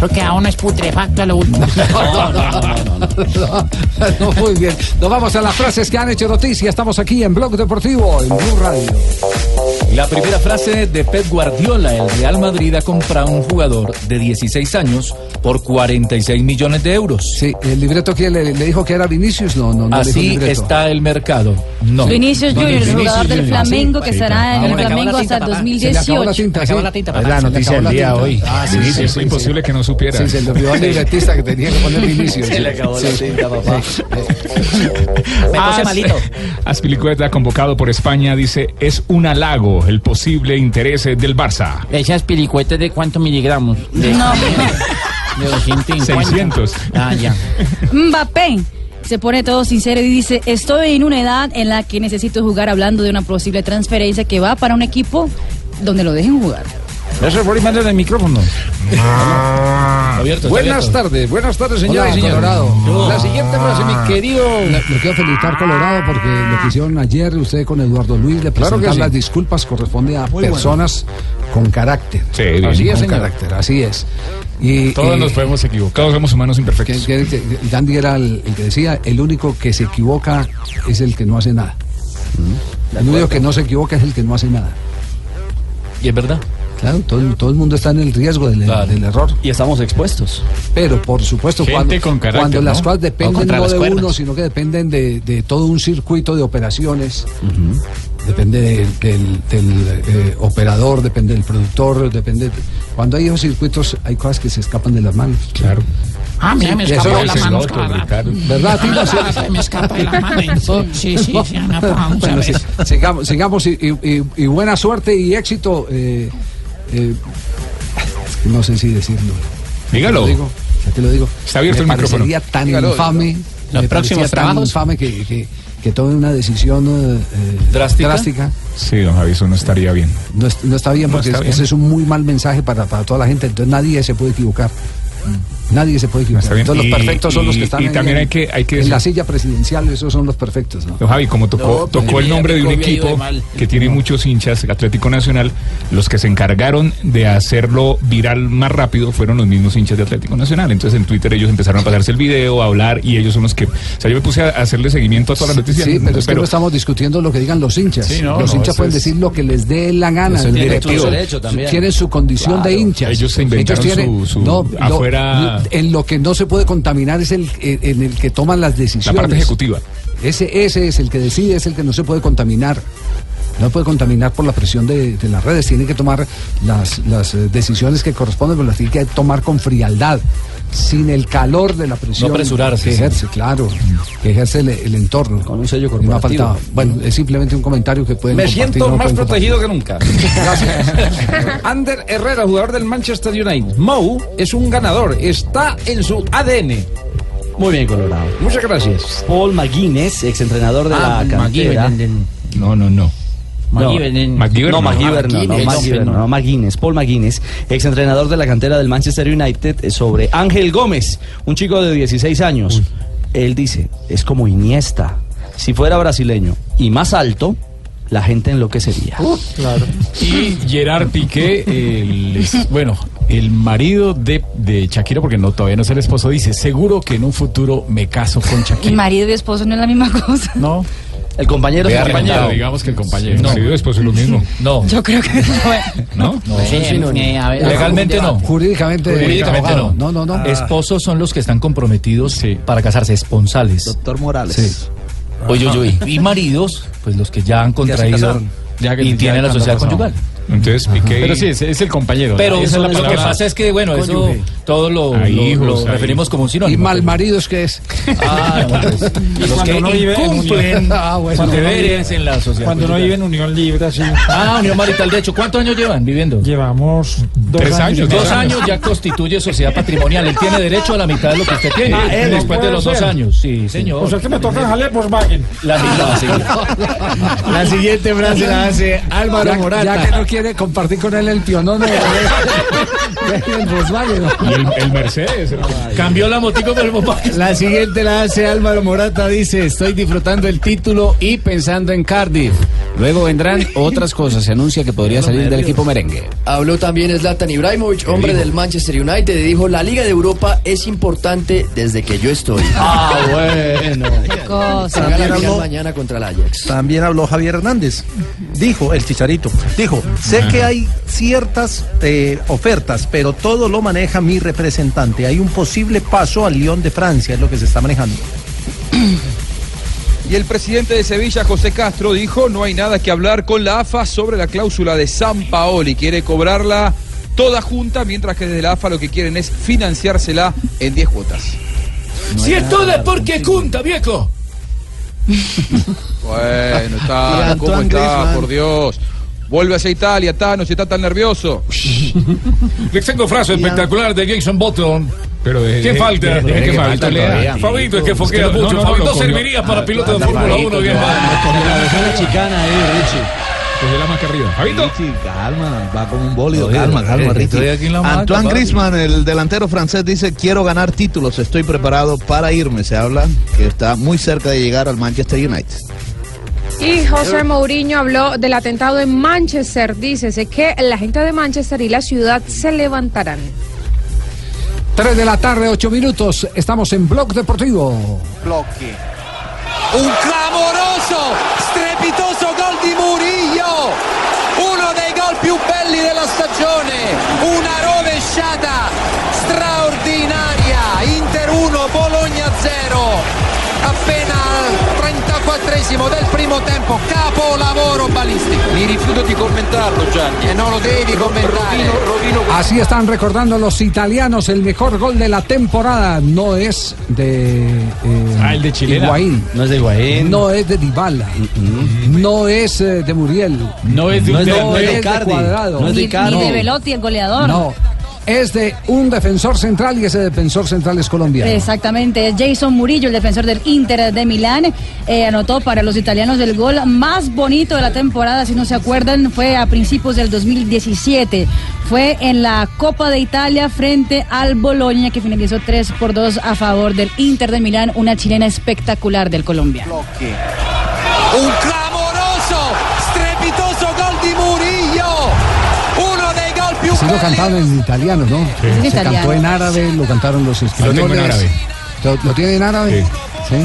[0.01, 1.67] Porque a uno es putrefacto lo último.
[4.19, 4.77] No, muy bien.
[5.01, 6.71] Nos vamos a las frases que han hecho noticia.
[6.71, 8.91] Estamos aquí en Blog Deportivo, en Blue Radio.
[9.95, 14.75] La primera frase de Pep Guardiola, el Real Madrid ha comprado un jugador de 16
[14.75, 17.31] años por 46 millones de euros.
[17.39, 20.11] Sí, el libreto que le, le dijo que era Vinicius, no, no, no le dijo
[20.19, 20.63] Así libreto.
[20.63, 21.55] está el mercado.
[21.83, 22.07] No.
[22.07, 23.59] Vinicius Junior, el Vinicius jugador del Junior.
[23.67, 24.17] Flamengo Ah, que sí.
[24.17, 25.57] estará en Ah, el acabó Flamengo la hasta tinta, el papá.
[25.57, 25.93] 2018.
[25.93, 26.67] Se le acabó la tinta, sí.
[26.67, 28.43] Se le acabó la tinta, Es la noticia del día hoy.
[28.47, 30.19] Ah, Sí, sí, sí, es imposible que no supiera.
[30.19, 32.47] Sí, se le olvidó al libretista que tenía que poner Vinicius.
[32.53, 33.81] Se le acabó la tinta, papá.
[35.53, 36.15] Me puse malito.
[36.65, 41.87] Aspilicueta, convocado por España, dice: Es un halago el posible interés del Barça.
[41.91, 43.79] Esas pilicuetas de cuántos miligramos?
[43.93, 44.33] De, No.
[45.39, 46.05] de 250.
[46.25, 46.73] 600.
[46.95, 47.35] Ah, ya.
[47.93, 48.61] Mbappé
[49.03, 52.69] se pone todo sincero y dice, estoy en una edad en la que necesito jugar
[52.69, 55.29] hablando de una posible transferencia que va para un equipo
[55.83, 56.63] donde lo dejen jugar.
[57.21, 58.41] Eso fue más del micrófono.
[60.19, 60.91] Abierto, está Buenas abierto.
[61.09, 62.35] tardes, buenas tardes, señoras Hola, y señores.
[62.35, 63.09] Colorado.
[63.09, 64.49] La siguiente frase, mi querido.
[64.61, 68.51] Le, le quiero felicitar Colorado porque lo que hicieron ayer usted con Eduardo Luis, le
[68.53, 68.99] Claro que presentar sí.
[69.01, 70.53] las disculpas corresponde a Muy bueno.
[70.55, 71.07] personas
[71.55, 72.23] con carácter.
[72.33, 72.65] Sí, bien.
[72.65, 73.17] Así es, Con señor.
[73.21, 73.55] carácter.
[73.55, 74.07] así es.
[74.61, 75.95] Y, Todos eh, nos podemos equivocar.
[75.95, 77.05] Todos somos humanos imperfectos.
[77.07, 80.49] que- que- que Gandhi era el, el que decía, el único que se equivoca
[80.89, 81.77] es el que no hace nada.
[82.99, 84.71] El único que no se equivoca es el que no hace nada.
[86.03, 86.39] Y es verdad.
[86.83, 89.33] Claro, todo, todo el mundo está en el riesgo del, del error.
[89.43, 90.43] Y estamos expuestos.
[90.75, 93.99] Pero por supuesto, Gente cuando, con carácter, cuando las cosas dependen no de cuerdas.
[94.03, 97.25] uno, sino que dependen de, de todo un circuito de operaciones,
[98.27, 102.47] depende del, del- del, eh, operador, depende del productor, depende.
[102.47, 102.53] de-
[102.97, 105.39] cuando hay esos circuitos, hay cosas que se escapan de las manos.
[105.55, 105.83] Claro.
[106.41, 108.31] Ah, mira, me Sí, eso de rato.
[108.49, 109.07] ¿Verdad, Tino?
[109.07, 110.65] Se me escapa de las manos.
[110.93, 112.63] Sí, sí, sí, sí, veces.
[112.85, 115.87] sigamos, sigamos y, y- y- y buena suerte y éxito.
[115.89, 116.29] eh,
[116.93, 117.15] eh,
[118.47, 119.33] no sé si decirlo.
[119.93, 120.27] Dígalo.
[120.27, 120.51] Ya te lo digo.
[120.87, 121.29] ya te lo digo.
[121.47, 122.19] Está abierto me el micrófono.
[122.25, 123.37] parecería tan Dígalo, infame.
[123.73, 124.69] Los próximos parecía tan trabajos.
[124.69, 125.49] infame que, que,
[125.83, 128.09] que tome una decisión eh, eh, ¿Drástica?
[128.09, 128.51] drástica.
[128.77, 130.11] Sí, don Javi, eso no estaría bien.
[130.35, 131.53] No, no está bien No porque está es- bien.
[131.55, 133.47] ese es un muy mal mensaje para, para toda la gente.
[133.47, 134.71] Entonces nadie se puede equivocar.
[135.71, 136.59] Nadie se puede equivocar.
[136.59, 138.81] Entonces los Y- perfectos son los que están y también en, hay que- hay que
[138.81, 140.85] en la silla presidencial, esos son los perfectos.
[140.87, 140.99] ¿no?
[141.09, 143.19] Javi, como tocó, No, pues, tocó el nombre de un de equipo
[143.57, 145.51] que tiene muchos hinchas, Atlético Nacional,
[145.91, 150.37] los que se encargaron de hacerlo viral más rápido fueron los mismos hinchas de Atlético
[150.37, 150.71] Nacional.
[150.73, 153.55] Entonces en Twitter ellos empezaron a pasarse el video, a hablar y ellos son los
[153.55, 153.65] que...
[153.65, 155.87] O sea, yo me puse a hacerle seguimiento a todas las noticias.
[155.89, 158.07] Sí, pero es que no estamos discutiendo lo que digan los hinchas.
[158.07, 160.43] Sí, no, los no, hinchas pueden es- decir lo que les dé la gana.
[160.43, 161.07] El directivo.
[161.71, 163.11] Tienen su condición de hinchas.
[163.11, 163.83] Ellos se inventaron
[164.27, 164.43] su- su-
[165.13, 168.77] en lo que no se puede contaminar es el en en el que toman las
[168.77, 169.07] decisiones.
[169.15, 169.79] La parte ejecutiva.
[170.23, 172.81] Ese, ese es el que decide, es el que no se puede contaminar.
[173.61, 175.67] No puede contaminar por la presión de, de las redes.
[175.67, 176.27] Tiene que tomar
[176.65, 180.19] las, las eh, decisiones que corresponden, pero las tiene que tomar con frialdad,
[180.73, 182.29] sin el calor de la presión.
[182.31, 182.97] No apresurarse, Que sí.
[183.03, 183.69] ejerce, claro.
[184.23, 185.45] Que ejerce el, el entorno.
[185.45, 186.57] Con un sello No ha faltado.
[186.75, 189.27] Bueno, es simplemente un comentario que pueden Me siento no más compartir.
[189.27, 189.99] protegido que nunca.
[190.35, 191.61] Gracias.
[191.65, 193.77] Ander Herrera, jugador del Manchester United.
[193.77, 195.17] Mou es un ganador.
[195.21, 196.85] Está en su ADN.
[197.59, 198.25] Muy bien, Colorado.
[198.41, 199.25] Muchas gracias.
[199.29, 201.89] Paul McGuinness, exentrenador de Ah, la cantera.
[201.91, 202.11] McGuinness.
[202.57, 203.11] No, no, no.
[203.73, 204.15] McGiven,
[204.71, 204.83] no, no.
[204.83, 206.77] McGiver no, no, McGuinness.
[206.77, 211.55] No, Paul McGuinness, exentrenador de la cantera del Manchester United, eh, sobre Ángel Gómez, un
[211.55, 212.83] chico de 16 años.
[213.33, 215.17] Él dice, es como Iniesta.
[215.57, 217.57] Si fuera brasileño y más alto,
[218.11, 219.17] la gente enloquecería.
[219.57, 219.87] claro.
[220.21, 225.91] Y Gerard Piqué, el, bueno, el marido de, de Shakira, porque no todavía no es
[225.91, 228.95] el esposo, dice, seguro que en un futuro me caso con Y Shakira.
[228.97, 230.53] marido y esposo no es la misma cosa.
[230.55, 230.85] No.
[231.39, 233.37] El compañero es el compañero, digamos que el compañero.
[233.39, 234.43] Sí, marido y esposo es lo mismo.
[234.61, 234.87] No.
[234.87, 235.31] Yo creo que
[236.15, 236.41] ¿No?
[236.47, 236.67] No, eh,
[237.51, 238.39] ver, Legalmente no.
[238.41, 239.95] Jurídicamente, Jurídicamente no.
[239.95, 240.45] No, no, no.
[240.45, 243.87] Esposos son los que están comprometidos para casarse, esponsales.
[243.87, 244.57] Doctor Morales.
[244.57, 244.87] Sí.
[245.49, 245.99] Uy, uy, uy.
[246.07, 248.51] Y maridos, pues los que ya han contraído casaron.
[248.79, 250.13] Ya que- y tienen la sociedad conyugal.
[250.49, 251.19] Entonces Piqué.
[251.21, 252.37] Pero sí, es, es el compañero.
[252.37, 254.43] Pero Esa es la lo que pasa es que, bueno, eso Cónyuge.
[254.65, 256.83] todo lo, lo- hijos, lo referimos como un ¿Y sinónimo.
[256.85, 257.81] mal maridos qué es?
[258.27, 261.47] Ah, no, pues, los cuando que uno vive en incumplen unión- Ah, bueno.
[261.47, 262.65] deberes en la sociedad.
[262.67, 263.03] Cuando uno conyugal.
[263.03, 264.03] vive en unión libre, así.
[264.29, 265.11] Ah, unión marital.
[265.11, 266.41] De hecho, ¿cuántos años llevan viviendo?
[266.43, 268.09] Llevamos dos Tres años.
[268.09, 270.27] Dos años ya constituye sociedad patrimonial.
[270.27, 271.95] Él tiene derecho a la mitad de lo que usted tiene.
[271.95, 273.39] Ah, él después de los dos años.
[273.41, 274.03] Sí, señor.
[274.05, 275.45] O sea que me toca dejarle Volkswagen.
[275.63, 276.27] La mitad, sí.
[277.53, 283.67] La siguiente frase la hace Álvaro ya, Quiere compartir con él el pionón de, del
[283.67, 284.23] Volkswagen.
[284.49, 285.55] Y el, el Mercedes.
[285.95, 287.39] Cambió la motico por el Volkswagen.
[287.39, 292.55] La siguiente la hace Álvaro Morata, dice, estoy disfrutando el título y pensando en Cardiff.
[293.03, 296.23] Luego vendrán otras cosas, se anuncia que podría salir del equipo merengue.
[296.45, 300.87] Habló también Zlatan Ibrahimovic, hombre del Manchester United, y dijo, la Liga de Europa es
[300.87, 302.63] importante desde que yo estoy.
[302.77, 304.07] Ah, bueno.
[304.47, 305.01] cosa.
[305.01, 306.65] También habló- mañana contra el Ajax.
[306.65, 308.05] También habló Javier Hernández.
[308.55, 314.39] Dijo, el chicharito, dijo, sé que hay ciertas eh, ofertas, pero todo lo maneja mi
[314.39, 315.27] representante.
[315.27, 318.15] Hay un posible paso al Lyon de Francia, es lo que se está manejando.
[320.29, 323.81] Y el presidente de Sevilla, José Castro, dijo no hay nada que hablar con la
[323.81, 325.95] AFA sobre la cláusula de San Paoli.
[325.95, 326.95] Quiere cobrarla
[327.35, 331.43] toda junta, mientras que desde la AFA lo que quieren es financiársela en 10 cuotas.
[332.37, 334.31] Si es todo es porque junta, viejo.
[336.23, 337.99] Bueno, está, ¿cómo está?
[337.99, 338.35] Griezmann.
[338.35, 339.01] Por Dios.
[339.49, 341.63] Vuelve hacia Italia, Tano, si está tan nervioso.
[342.93, 345.11] Les tengo frase espectacular de Jason Button.
[345.45, 346.27] Pero de, ¿Qué de- falta?
[346.41, 346.73] de- Fabito
[347.11, 347.59] falta.
[347.61, 348.73] Fabito es que foquea mucho.
[348.73, 350.81] no, no, Fabito serviría para piloto de Ah, Fórmula Fabito, 1.
[350.81, 350.95] bien.
[350.95, 353.23] La chicana ahí, Richie.
[353.81, 354.53] Cogió la más arriba.
[354.57, 354.83] Fabito.
[354.97, 357.71] Richie, calma, va con un bólido, Oye, calma, calma, Richie.
[357.73, 358.55] aquí en la maca, Antoine papi.
[358.55, 362.85] Griezmann, el delantero francés, dice, quiero ganar títulos, estoy preparado para irme.
[362.85, 363.27] Se habla
[363.57, 365.75] que está muy cerca de llegar al Manchester United.
[366.83, 369.95] Y José Mourinho habló del atentado en Manchester.
[369.97, 373.39] Dice que la gente de Manchester y la ciudad se levantarán.
[374.97, 376.49] 3 de la tarde, 8 minutos.
[376.55, 378.21] Estamos en Blog Deportivo.
[378.45, 378.93] Blocchi.
[379.95, 381.35] Un clamoroso,
[381.71, 383.93] strepitoso gol di Murillo.
[395.83, 398.73] 34esimo del primo tempo, capolavoro balistico.
[398.75, 400.49] Mi rifiuto di commentarlo, Gianni.
[400.51, 401.91] E non lo devi commentare.
[402.53, 406.21] Así están recordando los italianos el mejor gol de la temporada.
[406.21, 407.67] No es de.
[407.69, 408.73] eh, Ah, el de.
[408.87, 409.45] Higuaín.
[409.55, 410.31] No es de Higuaín.
[410.31, 411.29] No es de Dybala.
[412.09, 413.59] No es eh, de Muriel.
[413.85, 415.25] No es de no es no es de de.
[415.25, 415.81] Cuadrado.
[415.91, 417.49] Ni, ni de Velotti, el goleador.
[417.49, 417.75] No.
[418.27, 421.51] Es de un defensor central y ese defensor central es colombiano.
[421.51, 424.73] Exactamente, es Jason Murillo, el defensor del Inter de Milán,
[425.07, 428.77] eh, anotó para los italianos el gol más bonito de la temporada, si no se
[428.77, 431.49] acuerdan, fue a principios del 2017.
[431.89, 436.55] Fue en la Copa de Italia frente al Boloña, que finalizó 3 por 2 a
[436.55, 439.87] favor del Inter de Milán, una chilena espectacular del Colombia.
[441.35, 441.51] Un
[447.07, 448.43] Sí lo cantaron en italiano, ¿no?
[448.69, 449.13] Es Se italiano.
[449.19, 451.01] cantó en árabe, lo cantaron los españoles.
[451.01, 451.51] tengo en árabe.
[452.05, 453.07] ¿Lo, lo tiene en árabe?
[453.49, 453.57] Sí.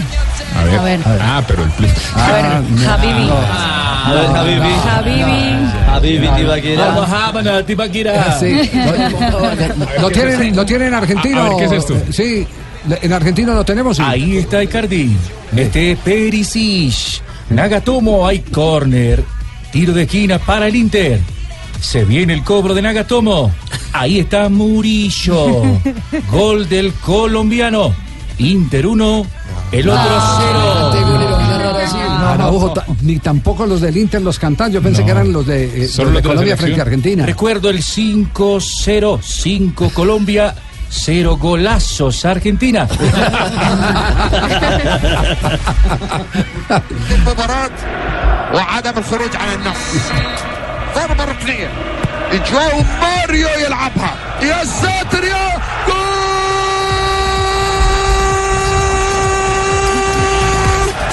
[0.56, 0.80] A ver.
[0.80, 1.00] A ver.
[1.22, 1.92] Ah, pero el plus.
[2.16, 2.92] Ah, no.
[2.92, 3.30] Habibi.
[3.30, 4.74] A ver, Habibi.
[4.90, 5.72] Habibi.
[5.90, 6.96] Habibi Tibaquira.
[6.96, 8.40] Habana, Tibaquira.
[8.40, 8.70] Sí.
[9.98, 11.42] Lo, lo tienen, lo tienen en argentino.
[11.44, 11.96] A ver, ¿qué es esto?
[12.12, 12.48] Sí,
[13.02, 13.98] en argentino lo tenemos.
[13.98, 14.04] sí.
[14.06, 15.16] Ahí está Icardi.
[15.56, 17.22] Este es Perisic.
[17.50, 19.24] Nagatomo hay corner.
[19.72, 21.20] Tiro de esquina para el Inter.
[21.80, 23.52] Se viene el cobro de Nagatomo.
[23.94, 25.62] Ahí está Murillo.
[26.32, 27.94] Gol del colombiano.
[28.40, 29.26] Inter 1,
[29.72, 30.92] el otro 0.
[32.28, 34.72] Araujo, ta- ni tampoco los del Inter los cantan.
[34.72, 36.58] Yo pensé que eran los de, eh, Solo los de de Colombia selección.
[36.68, 37.26] frente a Argentina.
[37.26, 39.20] Recuerdo el 5-0.
[39.24, 40.54] 5 Colombia,
[40.90, 42.88] 0 golazos Argentina.
[50.97, 51.71] المباراة وعدم الخروج عن النص ضربة ركنية
[52.51, 55.53] جواو ماريو يلعبها يا ساتر يا
[55.89, 56.03] جول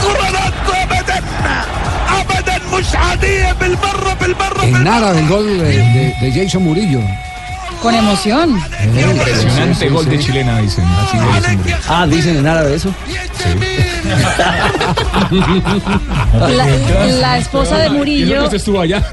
[0.01, 1.23] كرة ابدا
[2.19, 7.01] ابدا مش عادية بالمرة بالمرة En árabe el gol de, de- de Jason Murillo.
[7.84, 8.58] Con emoción.
[8.82, 10.86] Impresionante gol de chilena, dicen.
[10.86, 11.76] Así de.
[11.86, 12.94] Ah, dicen en árabe eso.
[16.32, 16.66] La,
[17.20, 18.50] la esposa de Murillo.
[18.50, 19.06] estuvo allá.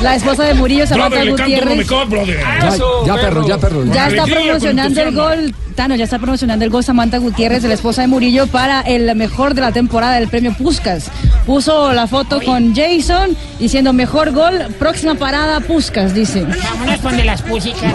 [0.00, 1.88] La esposa de Murillo, Samantha Gutiérrez.
[1.88, 3.84] Ya, ya, perro, ya, perro.
[3.84, 8.02] Ya está promocionando el gol, Tano, ya está promocionando el gol Samantha Gutiérrez, la esposa
[8.02, 11.10] de Murillo, para el mejor de la temporada del premio Puskas.
[11.48, 16.44] Puso la foto con Jason diciendo mejor gol, próxima parada Puskas, dice.
[16.44, 17.90] Vámonos con de las pusicas.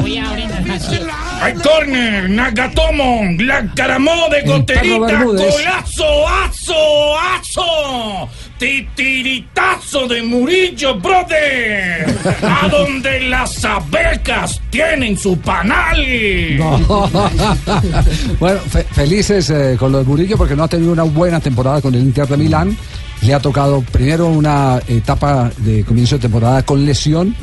[0.00, 1.00] Voy a abrir así.
[1.40, 8.28] Hay corner, Nagatomo, la caramó de goterita, golazo, aso, aso,
[8.64, 12.06] titiritazo de Murillo, brother,
[12.42, 15.98] a donde las abejas tienen su panal.
[16.56, 16.78] No.
[18.40, 21.94] bueno, fe- felices eh, con los Murillo porque no ha tenido una buena temporada con
[21.94, 22.76] el Inter de Milán.
[23.22, 27.34] Le ha tocado primero una etapa de comienzo de temporada con lesión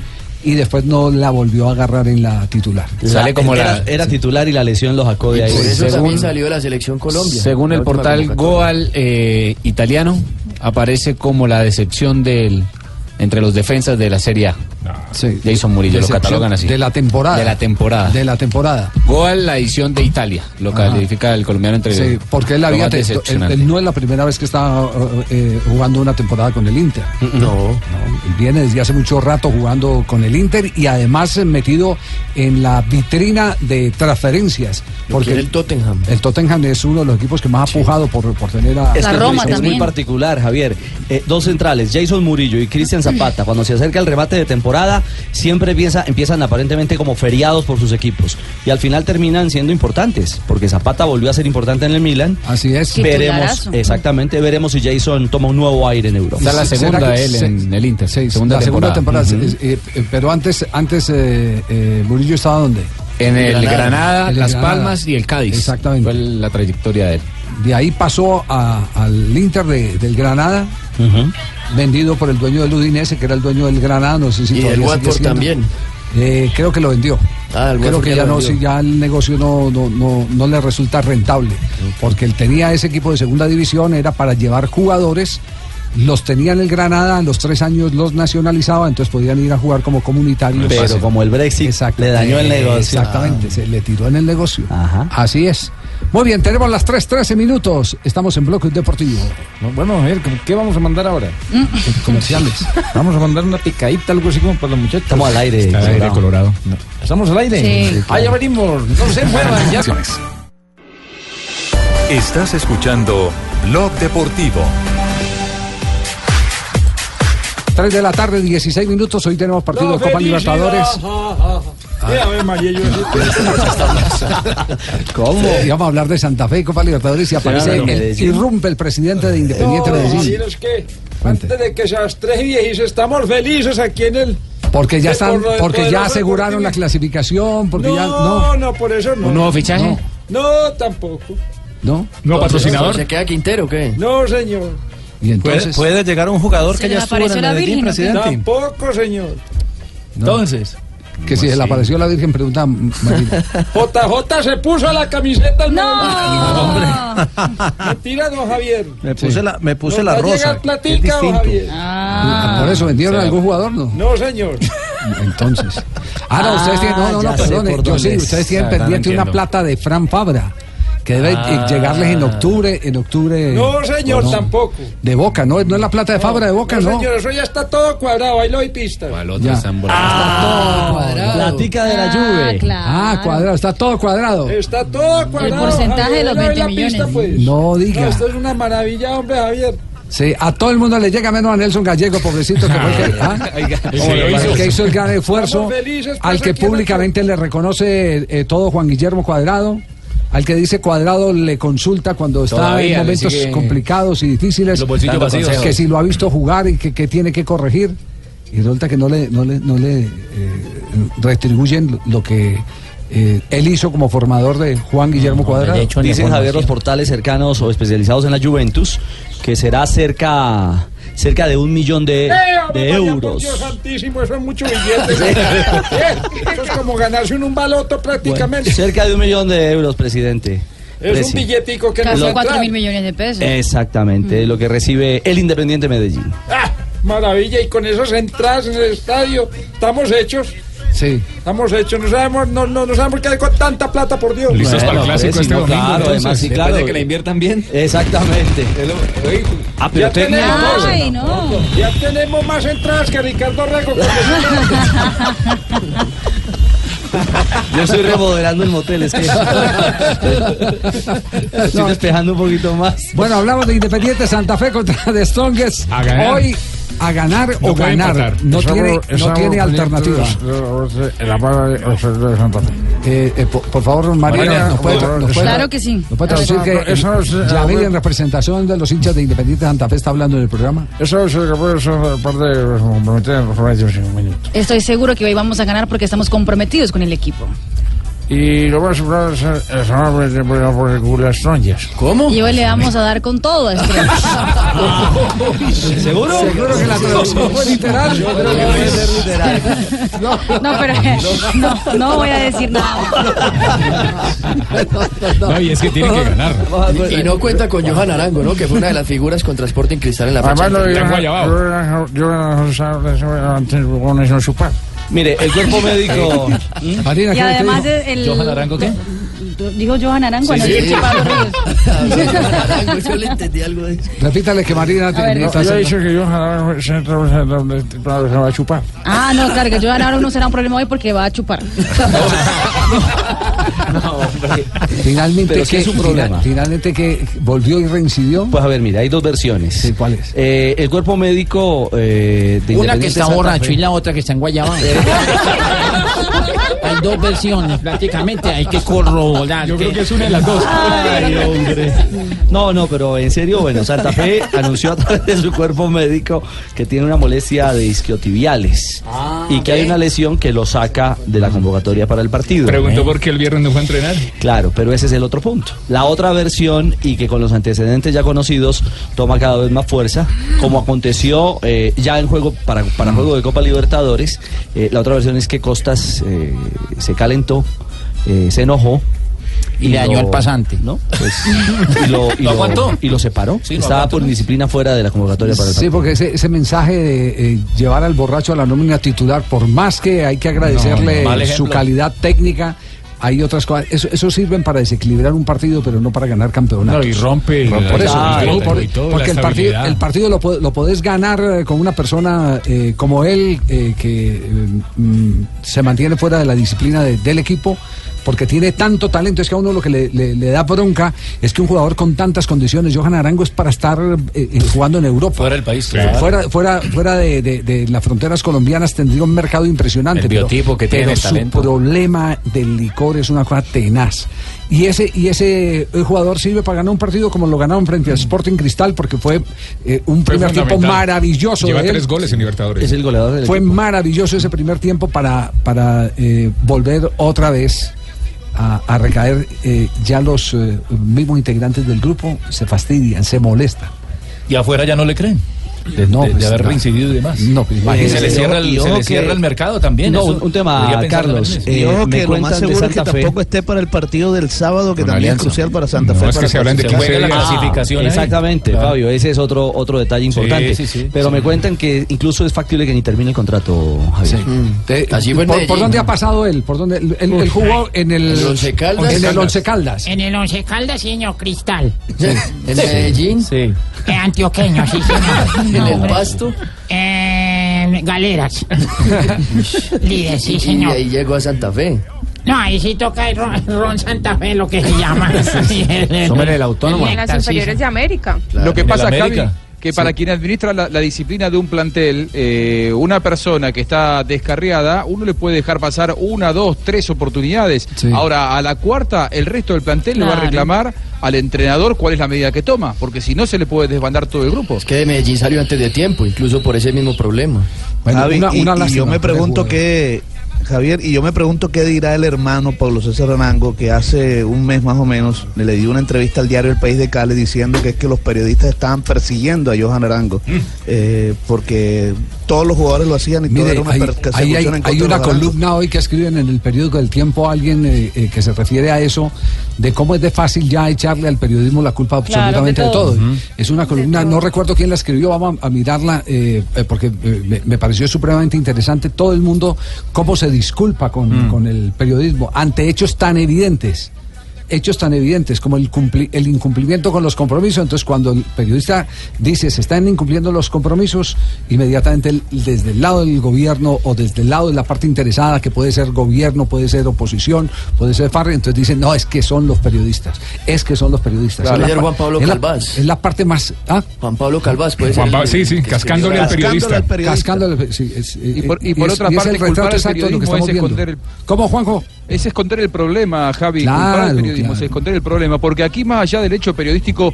[0.44, 2.88] y después no la volvió a agarrar en la titular.
[3.04, 5.52] era, era titular y la lesión lo sacó de ahí.
[5.52, 7.42] Por eso Según- también salió de la selección Colombia.
[7.42, 8.36] Según La el portal.
[8.36, 10.18] Goal eh, italiano,
[10.62, 12.64] aparece como la decepción del
[13.20, 14.56] entre los defensas de la Serie A.
[15.44, 16.68] Jason Murillo, lo catalogan así.
[16.68, 17.38] De la temporada.
[17.38, 18.10] De la temporada.
[18.10, 18.92] De la temporada.
[19.06, 20.90] Goal, la edición de Italia, lo Ajá.
[20.90, 24.40] califica el colombiano entre Sí, porque él, había él, él no es la primera vez
[24.40, 27.04] que está eh, eh, jugando una temporada con el Inter.
[27.34, 27.70] No.
[27.72, 31.98] Él viene desde hace mucho rato jugando con el Inter y además eh, metido
[32.36, 34.84] en la vitrina de transferencias.
[35.10, 36.02] Porque el Tottenham.
[36.08, 38.94] El Tottenham es uno de los equipos que más ha pujado por, por tener a.
[38.96, 40.76] Es, que es muy- es muy particular, Javier.
[41.10, 44.81] Eh, dos centrales, Jason Murillo y Cristian Zapata, cuando se acerca el remate de temporada,
[45.32, 48.38] siempre empieza, empiezan aparentemente como feriados por sus equipos.
[48.66, 52.38] Y al final terminan siendo importantes, porque Zapata volvió a ser importante en el Milan.
[52.48, 52.96] Así es.
[53.02, 56.38] Veremos, exactamente, veremos si Jason toma un nuevo aire en Europa.
[56.40, 58.10] Está la segunda ¿Será que él se- en el Inter.
[58.10, 59.26] Sí, segunda la segunda temporada.
[59.32, 62.82] Eh, eh, eh, pero antes, antes eh, eh, Murillo estaba donde?
[63.20, 64.74] En el Granada, el Las Granada.
[64.76, 65.56] Palmas y el Cádiz.
[65.56, 66.04] Exactamente.
[66.10, 67.22] Fue la trayectoria de él.
[67.64, 70.66] De ahí pasó a- al Inter de- del Granada,
[71.76, 74.54] vendido por el dueño del Udinese, que era el dueño del Granada, no sé si
[74.54, 75.66] Y sigue Watford también.
[76.16, 77.18] Eh, creo que lo vendió.
[77.54, 78.54] Ah, el creo que ya no, vendió.
[78.54, 81.52] si ya el negocio no, no, no, no le resulta rentable,
[82.02, 85.40] porque él tenía ese equipo de segunda división, era para llevar jugadores,
[85.96, 89.58] los tenía en el Granada, en los tres años los nacionalizaba, entonces podían ir a
[89.58, 90.66] jugar como comunitarios.
[90.68, 92.78] Pero como el Brexit le dañó el negocio.
[92.80, 94.66] Exactamente, se le tiró en el negocio.
[95.12, 95.72] Así es.
[96.12, 97.98] Muy bien, tenemos las 3.13 minutos.
[98.04, 99.20] Estamos en Bloque Deportivo.
[99.76, 101.30] Bueno, a ver, ¿qué vamos a mandar ahora?
[102.06, 102.66] Comerciales.
[102.96, 105.04] Vamos a mandar una picadita, algo así como para los muchachos.
[105.04, 106.54] Estamos al aire, Está al aire, Colorado.
[107.02, 107.62] ¿Estamos al aire?
[107.62, 108.04] Sí.
[108.10, 108.88] Ah, ya venimos.
[108.88, 109.82] No se muevan, ya.
[112.10, 113.32] Estás escuchando
[113.70, 114.62] Blog Deportivo.
[117.76, 119.26] 3 de la tarde, 16 minutos.
[119.26, 120.88] Hoy tenemos partido de Copa Libertadores.
[125.16, 125.50] ¿Cómo?
[125.64, 127.82] Y vamos a hablar de Santa Fe y Copa Libertadores y aparece Claro.
[127.82, 128.30] el, Medellín.
[128.30, 130.42] irrumpe el presidente de Independiente No, Medellín.
[130.60, 130.86] que
[131.24, 134.38] antes de que seas tres viejos estamos felices aquí en el
[134.72, 139.16] Porque ya están, porque ya aseguraron la clasificación, porque no, ya no, no, por eso
[139.16, 139.28] no.
[139.28, 139.98] ¿Un nuevo fichaje?
[140.30, 141.36] No, tampoco.
[141.84, 142.96] no, no patrocinador.
[142.96, 143.94] ¿Se queda Quintero o qué?
[143.98, 144.70] No, señor.
[145.22, 148.20] Y ¿Puede, puede llegar un jugador ¿Se que ya estuvo en el Medellín, presidente?
[148.24, 149.36] Tampoco, señor.
[150.18, 150.76] Entonces.
[151.26, 153.44] Que si se le apareció la Virgen pregunta Marina.
[153.74, 155.68] JJ se puso la camiseta.
[155.68, 156.74] No,
[157.86, 158.86] Mentira, don Javier.
[159.02, 160.58] Me puse la, me puse la rosa.
[160.60, 161.34] platica, don.
[161.36, 161.68] Javier.
[161.72, 163.92] Ah, Por eso vendieron a algún jugador, ¿no?
[163.96, 164.58] No, señor.
[165.22, 165.84] Entonces.
[166.30, 169.26] Ah, no, ustedes tienen, no, no, no, perdone, yo sí, ustedes tienen Ah, pendiente una
[169.26, 170.54] plata de Fran Fabra,
[171.04, 171.66] que debe Ah.
[171.68, 173.54] eh, llegarles en octubre, en octubre.
[173.54, 174.32] No, señor, ¿o no?
[174.32, 174.74] tampoco.
[175.02, 177.00] De Boca, no, no es la plata de Fabra de Boca, no, no.
[177.00, 178.40] señor, eso ya está todo cuadrado.
[178.40, 179.12] Ahí lo hay pistas.
[179.42, 179.60] Ya.
[181.34, 182.60] Platica de la Juve.
[182.74, 184.50] Ah, cuadrado, está todo cuadrado.
[184.50, 185.62] Está todo cuadrado.
[185.66, 187.14] porcentaje Javier, de los ahí lo hay 20 la pista, millones.
[187.14, 187.40] pues.
[187.46, 188.08] No diga.
[188.08, 189.76] esto es una maravilla, hombre, Javier.
[190.10, 193.14] Sí, a todo el mundo le llega menos a Nelson Gallego, pobrecito, que fue el
[193.14, 193.52] que, ¿ah?
[193.56, 198.70] el que hizo el gran esfuerzo, felices, pues, al que públicamente le reconoce eh, todo
[198.72, 199.80] Juan Guillermo Cuadrado,
[200.32, 204.84] al que dice Cuadrado le consulta cuando está Todavía en momentos complicados y difíciles,
[205.62, 207.96] que- si lo ha visto jugar y que, que tiene que corregir,
[208.52, 210.10] y resulta que no le, no le, no le eh,
[211.20, 212.60] retribuyen lo que
[213.10, 215.80] eh, él hizo como formador de Juan Guillermo Cuadrado.
[216.02, 219.00] Dicen Javier los portales cercanos o especializados en la Juventus
[219.42, 222.32] que será cerca cerca de un millón de, ¡Eh,
[222.74, 223.42] de euros.
[223.42, 225.36] Dios santísimo, eso es mucho billete.
[226.92, 228.70] Como ganarse en un baloto prácticamente.
[228.74, 230.62] Cerca de un millón de euros, presidente.
[231.00, 232.60] es un billetico que no Casi a 4 entrar.
[232.60, 233.42] mil millones de pesos.
[233.42, 236.34] Exactamente, lo que recibe el Independiente Medellín.
[236.50, 236.70] Ah,
[237.04, 240.50] maravilla, y con esas entradas en el estadio, estamos hechos.
[240.92, 241.22] Sí.
[241.38, 244.54] Estamos hechos, no sabemos, no, no, no sabemos qué hay con tanta plata, por Dios.
[244.54, 246.26] Listos para el clásico este domingo, claro, entonces.
[246.26, 246.76] además, sí, claro.
[246.76, 247.66] de que la inviertan bien.
[247.72, 248.66] Exactamente.
[249.84, 251.60] Ah, pero ya tenemos, Ay, no.
[251.76, 253.96] ya tenemos más entradas que Ricardo Rego.
[257.76, 259.22] Yo estoy remodelando el motel, es que
[261.66, 263.14] estoy despejando un poquito más.
[263.14, 265.90] Bueno, hablamos de Independiente Santa Fe contra The Strongest.
[266.30, 266.56] Hoy
[267.02, 268.16] a ganar No o ganar.
[268.16, 268.44] empatar.
[268.44, 270.18] No tiene, no tiene alternativa.
[270.44, 270.54] de
[272.20, 272.70] de de.
[273.04, 275.96] Eh, eh, por, por favor, Marina, ¿nos puede, nos puede- Claro que sí.
[276.10, 279.90] ¿nos puede traducir Eso- que eh, Yamil, en representación de los hinchas de Independiente Santa
[279.90, 280.86] Fe, está hablando en el programa?
[281.00, 283.94] Eso es lo que puede ser parte de comprometer en los.
[284.54, 287.48] Estoy seguro que hoy vamos a ganar porque estamos comprometidos con el equipo.
[288.32, 291.90] Y lo más probable es es solamente por por el culo de las tronchas.
[291.98, 292.32] ¿Cómo?
[292.32, 293.92] Y hoy le vamos a dar con todo a este.
[296.00, 296.40] ¿Seguro?
[296.40, 298.18] Seguro que la traducción fue literal.
[298.18, 299.62] Yo creo que puede ser literal.
[300.22, 300.40] No,
[300.80, 300.94] pero
[301.56, 303.02] no, no voy a decir nada.
[305.42, 306.56] No, y es que tiene que ganar.
[307.10, 308.56] Y no cuenta con Johan Arango, ¿no?
[308.56, 310.68] Que fue una de las figuras contra Sporting Cristal en la fecha.
[310.68, 312.08] Además, lo anterior.
[312.14, 313.02] yo yo
[314.24, 314.72] yo chupar.
[315.12, 316.50] Mire, el cuerpo médico.
[317.04, 318.92] Marina, Y además el, ¿Johan Arango qué?
[319.78, 320.72] Dijo Johan Arango, Sí, no sí.
[320.82, 321.48] dijo Chupado Ríos.
[322.64, 324.10] Arango, yo le entendí algo de eso.
[324.22, 325.34] Repítale que Marina ver.
[325.34, 326.24] te- No, está Yo he haciendo- dicho que yo
[328.30, 328.82] se va a chupar.
[329.06, 331.60] Ah, no, claro, que Johan Arango no será un problema hoy porque va a chupar.
[335.04, 336.40] Finalmente, Pero sí ¿qué- es un final- problema.
[336.42, 338.46] finalmente que volvió y reincidió.
[338.50, 339.94] Pues a ver, mira, hay dos versiones.
[339.98, 340.32] ¿Cuáles?
[340.36, 344.14] Eh, el cuerpo médico eh, de Una que está Santa borracho Fe- y la otra
[344.14, 344.78] que está en Guayabá.
[346.84, 349.68] Hay dos versiones, prácticamente hay que corroborar.
[349.68, 350.64] Yo creo que es una de las dos.
[350.68, 351.94] Ay, hombre.
[352.50, 356.42] No, no, pero en serio, bueno, Santa Fe anunció a través de su cuerpo médico
[356.76, 359.04] que tiene una molestia de isquiotibiales
[359.52, 362.68] y que hay una lesión que lo saca de la convocatoria para el partido.
[362.68, 364.16] Preguntó por qué el viernes no fue a entrenar.
[364.40, 365.74] Claro, pero ese es el otro punto.
[365.90, 368.84] La otra versión, y que con los antecedentes ya conocidos,
[369.16, 370.28] toma cada vez más fuerza,
[370.60, 374.40] como aconteció eh, ya en juego para, para juego de Copa Libertadores.
[374.76, 376.54] eh, la otra versión es que Costas eh,
[376.98, 377.64] se calentó,
[378.26, 379.02] eh, se enojó.
[379.82, 380.78] Y le dañó al pasante.
[380.84, 381.00] ¿no?
[381.18, 381.34] Pues,
[382.06, 382.98] y, lo, y, ¿Lo aguantó?
[383.02, 383.60] y lo separó.
[383.64, 384.28] Sí, lo Estaba aguantó, por ¿no?
[384.28, 388.04] indisciplina fuera de la convocatoria para el Sí, porque ese, ese mensaje de eh, llevar
[388.04, 392.14] al borracho a la nómina titular, por más que hay que agradecerle No, su calidad
[392.22, 392.76] técnica,
[393.24, 393.86] hay otras cosas.
[393.92, 397.04] Eso, eso sirven para desequilibrar un partido, pero no para ganar campeonatos.
[397.06, 400.28] No, y rompe el- por eso, Claro, y por- y porque el partido, el partido
[400.30, 404.68] lo, lo podés ganar eh, con una persona eh, como él, eh, que eh,
[404.98, 407.78] mm, se mantiene fuera de la disciplina de- del equipo.
[408.24, 411.14] Porque tiene tanto talento, es que a uno lo que le, le- le da bronca
[411.42, 413.98] es que un jugador con tantas condiciones, Johan Arango, es para estar
[414.34, 415.38] eh, eh, jugando en Europa.
[415.38, 416.20] Fuera del país, claro.
[416.20, 420.22] Fuera, fuera, fuera de, de- de las fronteras colombianas tendría un mercado impresionante.
[420.24, 421.62] El pero- biotipo que tiene, pero el su talento.
[421.62, 424.28] problema del licor es una cosa tenaz.
[424.70, 428.12] Y ese, y ese eh, jugador sirve para ganar un partido como lo ganaron frente
[428.12, 429.42] al Sporting Cristal, porque fue
[429.84, 431.66] eh, un Fue primer tiempo maravilloso.
[431.68, 431.94] Lleva de él.
[431.96, 432.84] tres goles en Libertadores.
[432.84, 433.74] Es el goleador del Fue equipo.
[433.74, 437.92] maravilloso ese primer tiempo para, para eh, volver otra vez
[438.62, 439.48] a, recaer.
[439.64, 443.90] eh, ya los eh, mismos integrantes del grupo se fastidian, se molestan.
[444.50, 445.40] Y afuera ya no le creen.
[445.86, 446.70] De, No, de- de pues, haber no.
[446.70, 447.40] reincidido y demás.
[447.42, 450.14] No, pues, y se le cierra el, se le que- cierra el mercado también.
[450.14, 451.60] No, eso un, un tema, Carlos.
[451.66, 453.12] eh, Y ojo me que lo cuentan más de seguro es que Fe.
[453.22, 455.44] tampoco esté para el partido del sábado, que también es Alianza.
[455.44, 456.30] crucial para Santa No, Fe.
[456.30, 457.08] es para que se hablan de clasificar.
[457.08, 457.50] 15 juega la días.
[457.50, 458.08] clasificación ahí.
[458.08, 458.88] Exactamente, Claro.
[458.90, 460.76] Fabio, ese es otro otro detalle importante.
[460.76, 461.32] sí, sí, Pero sí.
[461.34, 464.40] me cuentan que incluso es factible que ni termine el contrato, Javier.
[464.86, 466.64] Te- en ¿por, dónde ha pasado él?
[466.64, 466.98] ¿Por dónde?
[466.98, 469.14] Él, jugó en el, En el Once Caldas.
[469.14, 470.08] En el Once Caldas.
[470.08, 471.94] En el Once Caldas, señor Cristal.
[472.20, 473.56] En Medellín, Sí.
[474.08, 475.71] Eh, antioqueño, sí, señor.
[475.76, 476.08] En el.
[476.10, 476.54] Pasto,
[476.90, 478.66] Eh, galeras.
[480.02, 480.92] Líder, sí, y señor.
[480.94, 482.00] ahí llegó a Santa Fe.
[482.46, 485.32] No, ahí sí toca el Ron, Ron Santa Fe, lo que se llama.
[486.28, 487.08] Somos el autónomo.
[487.08, 488.40] en las inferiores de América.
[488.54, 489.52] Lo que pasa, América.
[489.82, 494.24] Que para quien administra la, la disciplina de un plantel, eh, una persona que está
[494.24, 497.90] descarriada, uno le puede dejar pasar una, dos, tres oportunidades.
[498.14, 502.14] Ahora, a la cuarta, el resto del plantel le va a reclamar al entrenador cuál
[502.14, 504.78] es la medida que toma, porque si no se le puede desbandar todo el grupo.
[504.78, 507.62] Es que de Medellín salió antes de tiempo, incluso por ese mismo problema.
[508.22, 510.22] Javi, y- y, yo me pregunto qué,
[510.72, 514.66] Javier, y yo me pregunto qué dirá el hermano Pablo César Arango, que hace un
[514.66, 517.36] mes más o menos le, le dio una entrevista al diario El País de Cali
[517.36, 520.42] diciendo que es que los periodistas estaban persiguiendo a Johan Arango,
[520.88, 522.14] eh, porque
[522.52, 524.02] todos los jugadores lo hacían y todo Mire, era una hay,
[524.34, 527.10] hay- hay- en contra hay de una columna hoy que escriben en el periódico del
[527.10, 529.32] Tiempo alguien eh, eh, que se refiere a eso,
[529.78, 532.94] de cómo es de fácil ya echarle al periodismo la culpa Claro, absolutamente de de
[532.94, 533.14] todo.
[533.14, 533.22] todo.
[533.56, 537.08] Es una columna, no recuerdo quién la escribió, vamos a, a mirarla eh, eh, porque
[537.24, 539.78] eh, me, me pareció supremamente interesante todo el mundo
[540.12, 544.12] cómo se disculpa con, con el periodismo ante hechos tan evidentes
[544.72, 547.84] hechos tan evidentes como el, cumpli- el incumplimiento con los compromisos.
[547.84, 549.06] Entonces, cuando el periodista
[549.40, 551.38] dice se están incumpliendo los compromisos,
[551.70, 555.60] inmediatamente el- desde el lado del gobierno o desde el lado de la parte interesada,
[555.60, 559.42] que puede ser gobierno, puede ser oposición, puede ser FARC, entonces dicen, no, es que
[559.42, 561.68] son los periodistas, es que son los periodistas.
[561.68, 561.86] Claro.
[561.86, 562.98] Es la Juan Pablo es la- Calvás.
[562.98, 563.74] Es la parte más...
[563.88, 564.04] ¿ah?
[564.20, 565.32] Juan Pablo Calvás puede Juan ser.
[565.32, 566.88] Pablo- el- sí, sí, cascándole al periodista.
[566.88, 567.32] Cascándole al periodista.
[567.36, 570.68] Cascándole, sí, es- Y por, y otra parte, el retrato exacto de lo que estamos
[570.70, 570.88] es viendo.
[570.88, 571.18] esconder el...
[571.46, 572.04] ¿Cómo, Juanjo?
[572.28, 573.82] Es esconder el problema, Javi.
[573.84, 574.76] Claro, claro.
[574.76, 575.58] es esconder el problema.
[575.58, 577.34] Porque aquí, más allá del hecho periodístico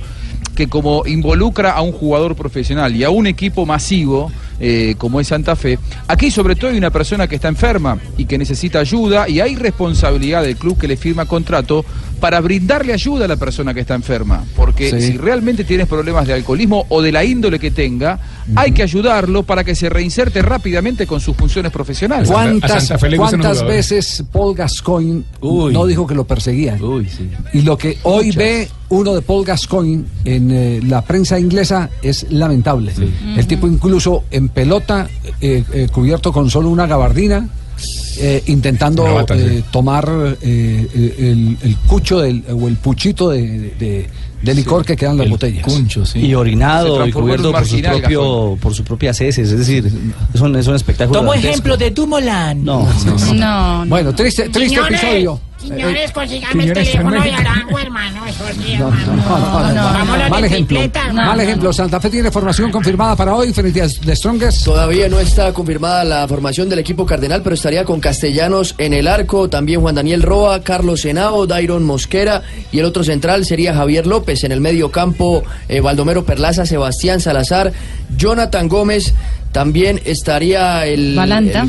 [0.55, 5.27] que como involucra a un jugador profesional y a un equipo masivo, eh, como es
[5.27, 9.29] Santa Fe, aquí sobre todo hay una persona que está enferma y que necesita ayuda
[9.29, 11.85] y hay responsabilidad del club que le firma contrato
[12.19, 14.43] para brindarle ayuda a la persona que está enferma.
[14.55, 15.01] Porque Sí.
[15.13, 18.19] si realmente tienes problemas de alcoholismo o de la índole que tenga,
[18.55, 22.29] hay que ayudarlo para que se reinserte rápidamente con sus funciones profesionales.
[22.29, 26.79] ¿Cuántas, cuántas veces Paul Gascoigne no dijo que lo perseguían?
[27.53, 32.25] Y lo que hoy ve uno de Paul Gascoigne en eh, la prensa inglesa es
[32.31, 32.93] lamentable.
[33.35, 35.07] El tipo incluso en pelota,
[35.41, 37.47] eh, eh, cubierto con solo una gabardina,
[38.19, 39.25] eh, intentando eh,
[39.57, 39.63] sí.
[39.71, 40.07] tomar
[40.41, 40.87] eh,
[41.19, 45.29] el, el cucho del, o el puchito de, de- de licor que quedan en las
[45.29, 45.65] botellas.
[46.15, 49.49] Y orinado y cubierto por su, propio, por su propias heces.
[49.51, 49.91] Es decir,
[50.31, 51.19] es un, es un espectáculo.
[51.21, 52.63] Tomo ejemplo de Dumoulin.
[52.63, 52.87] No,
[53.33, 55.41] No, Bueno, triste, triste Quiñones, episodio.
[55.59, 57.31] Quiñones, Eh, consígame Quiñones el teléfono de.
[57.33, 58.25] Arango, hermano.
[58.27, 60.79] Eso sí, No, no, no, no, Mal ejemplo.
[61.13, 61.73] Mal ejemplo.
[61.73, 64.65] Santa Fe tiene formación confirmada para hoy frente a The Strongest.
[64.65, 69.05] Todavía no está confirmada la formación del equipo cardenal, pero estaría con Castellanos en el
[69.05, 72.41] arco, también Juan Daniel Roa, Carlos Senao, Dairon Mosquera
[72.71, 74.45] y el otro central sería Javier López.
[74.45, 77.73] En el medio campo, eh, Baldomero Perlaza, Sebastián Salazar,
[78.15, 79.13] Jonathan Gómez,
[79.51, 81.19] también estaría el,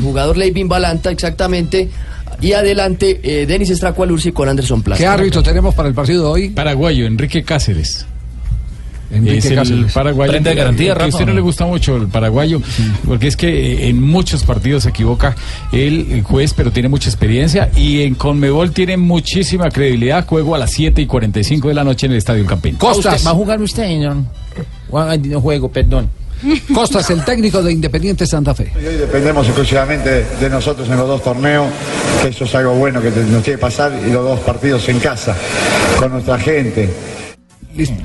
[0.01, 1.89] jugador Leivin Balanta, exactamente.
[2.39, 4.97] Y adelante, eh, Denis Estracualursi con Anderson Plaza.
[4.97, 6.49] ¿Qué árbitro tenemos para el partido de hoy?
[6.51, 8.05] Paraguayo, Enrique Cáceres.
[9.11, 9.91] Enrique es el Cáceres.
[9.93, 10.39] paraguayo.
[10.39, 12.61] De garantía, a usted no le gusta mucho el paraguayo,
[13.05, 13.47] porque es que
[13.85, 15.35] eh, en muchos partidos se equivoca
[15.71, 20.25] el juez, pero tiene mucha experiencia y en Conmebol tiene muchísima credibilidad.
[20.27, 22.77] Juego a las 7 y 45 de la noche en el Estadio El Campín.
[22.79, 24.17] Usted- ¿Va a jugar usted, señor?
[24.89, 26.09] Juan- No juego, perdón.
[26.73, 28.71] Costas, el técnico de Independiente Santa Fe.
[28.81, 31.67] Y hoy dependemos exclusivamente de nosotros en los dos torneos,
[32.21, 34.99] que eso es algo bueno que nos tiene que pasar, y los dos partidos en
[34.99, 35.35] casa,
[35.99, 36.89] con nuestra gente.
[37.75, 37.95] Listo.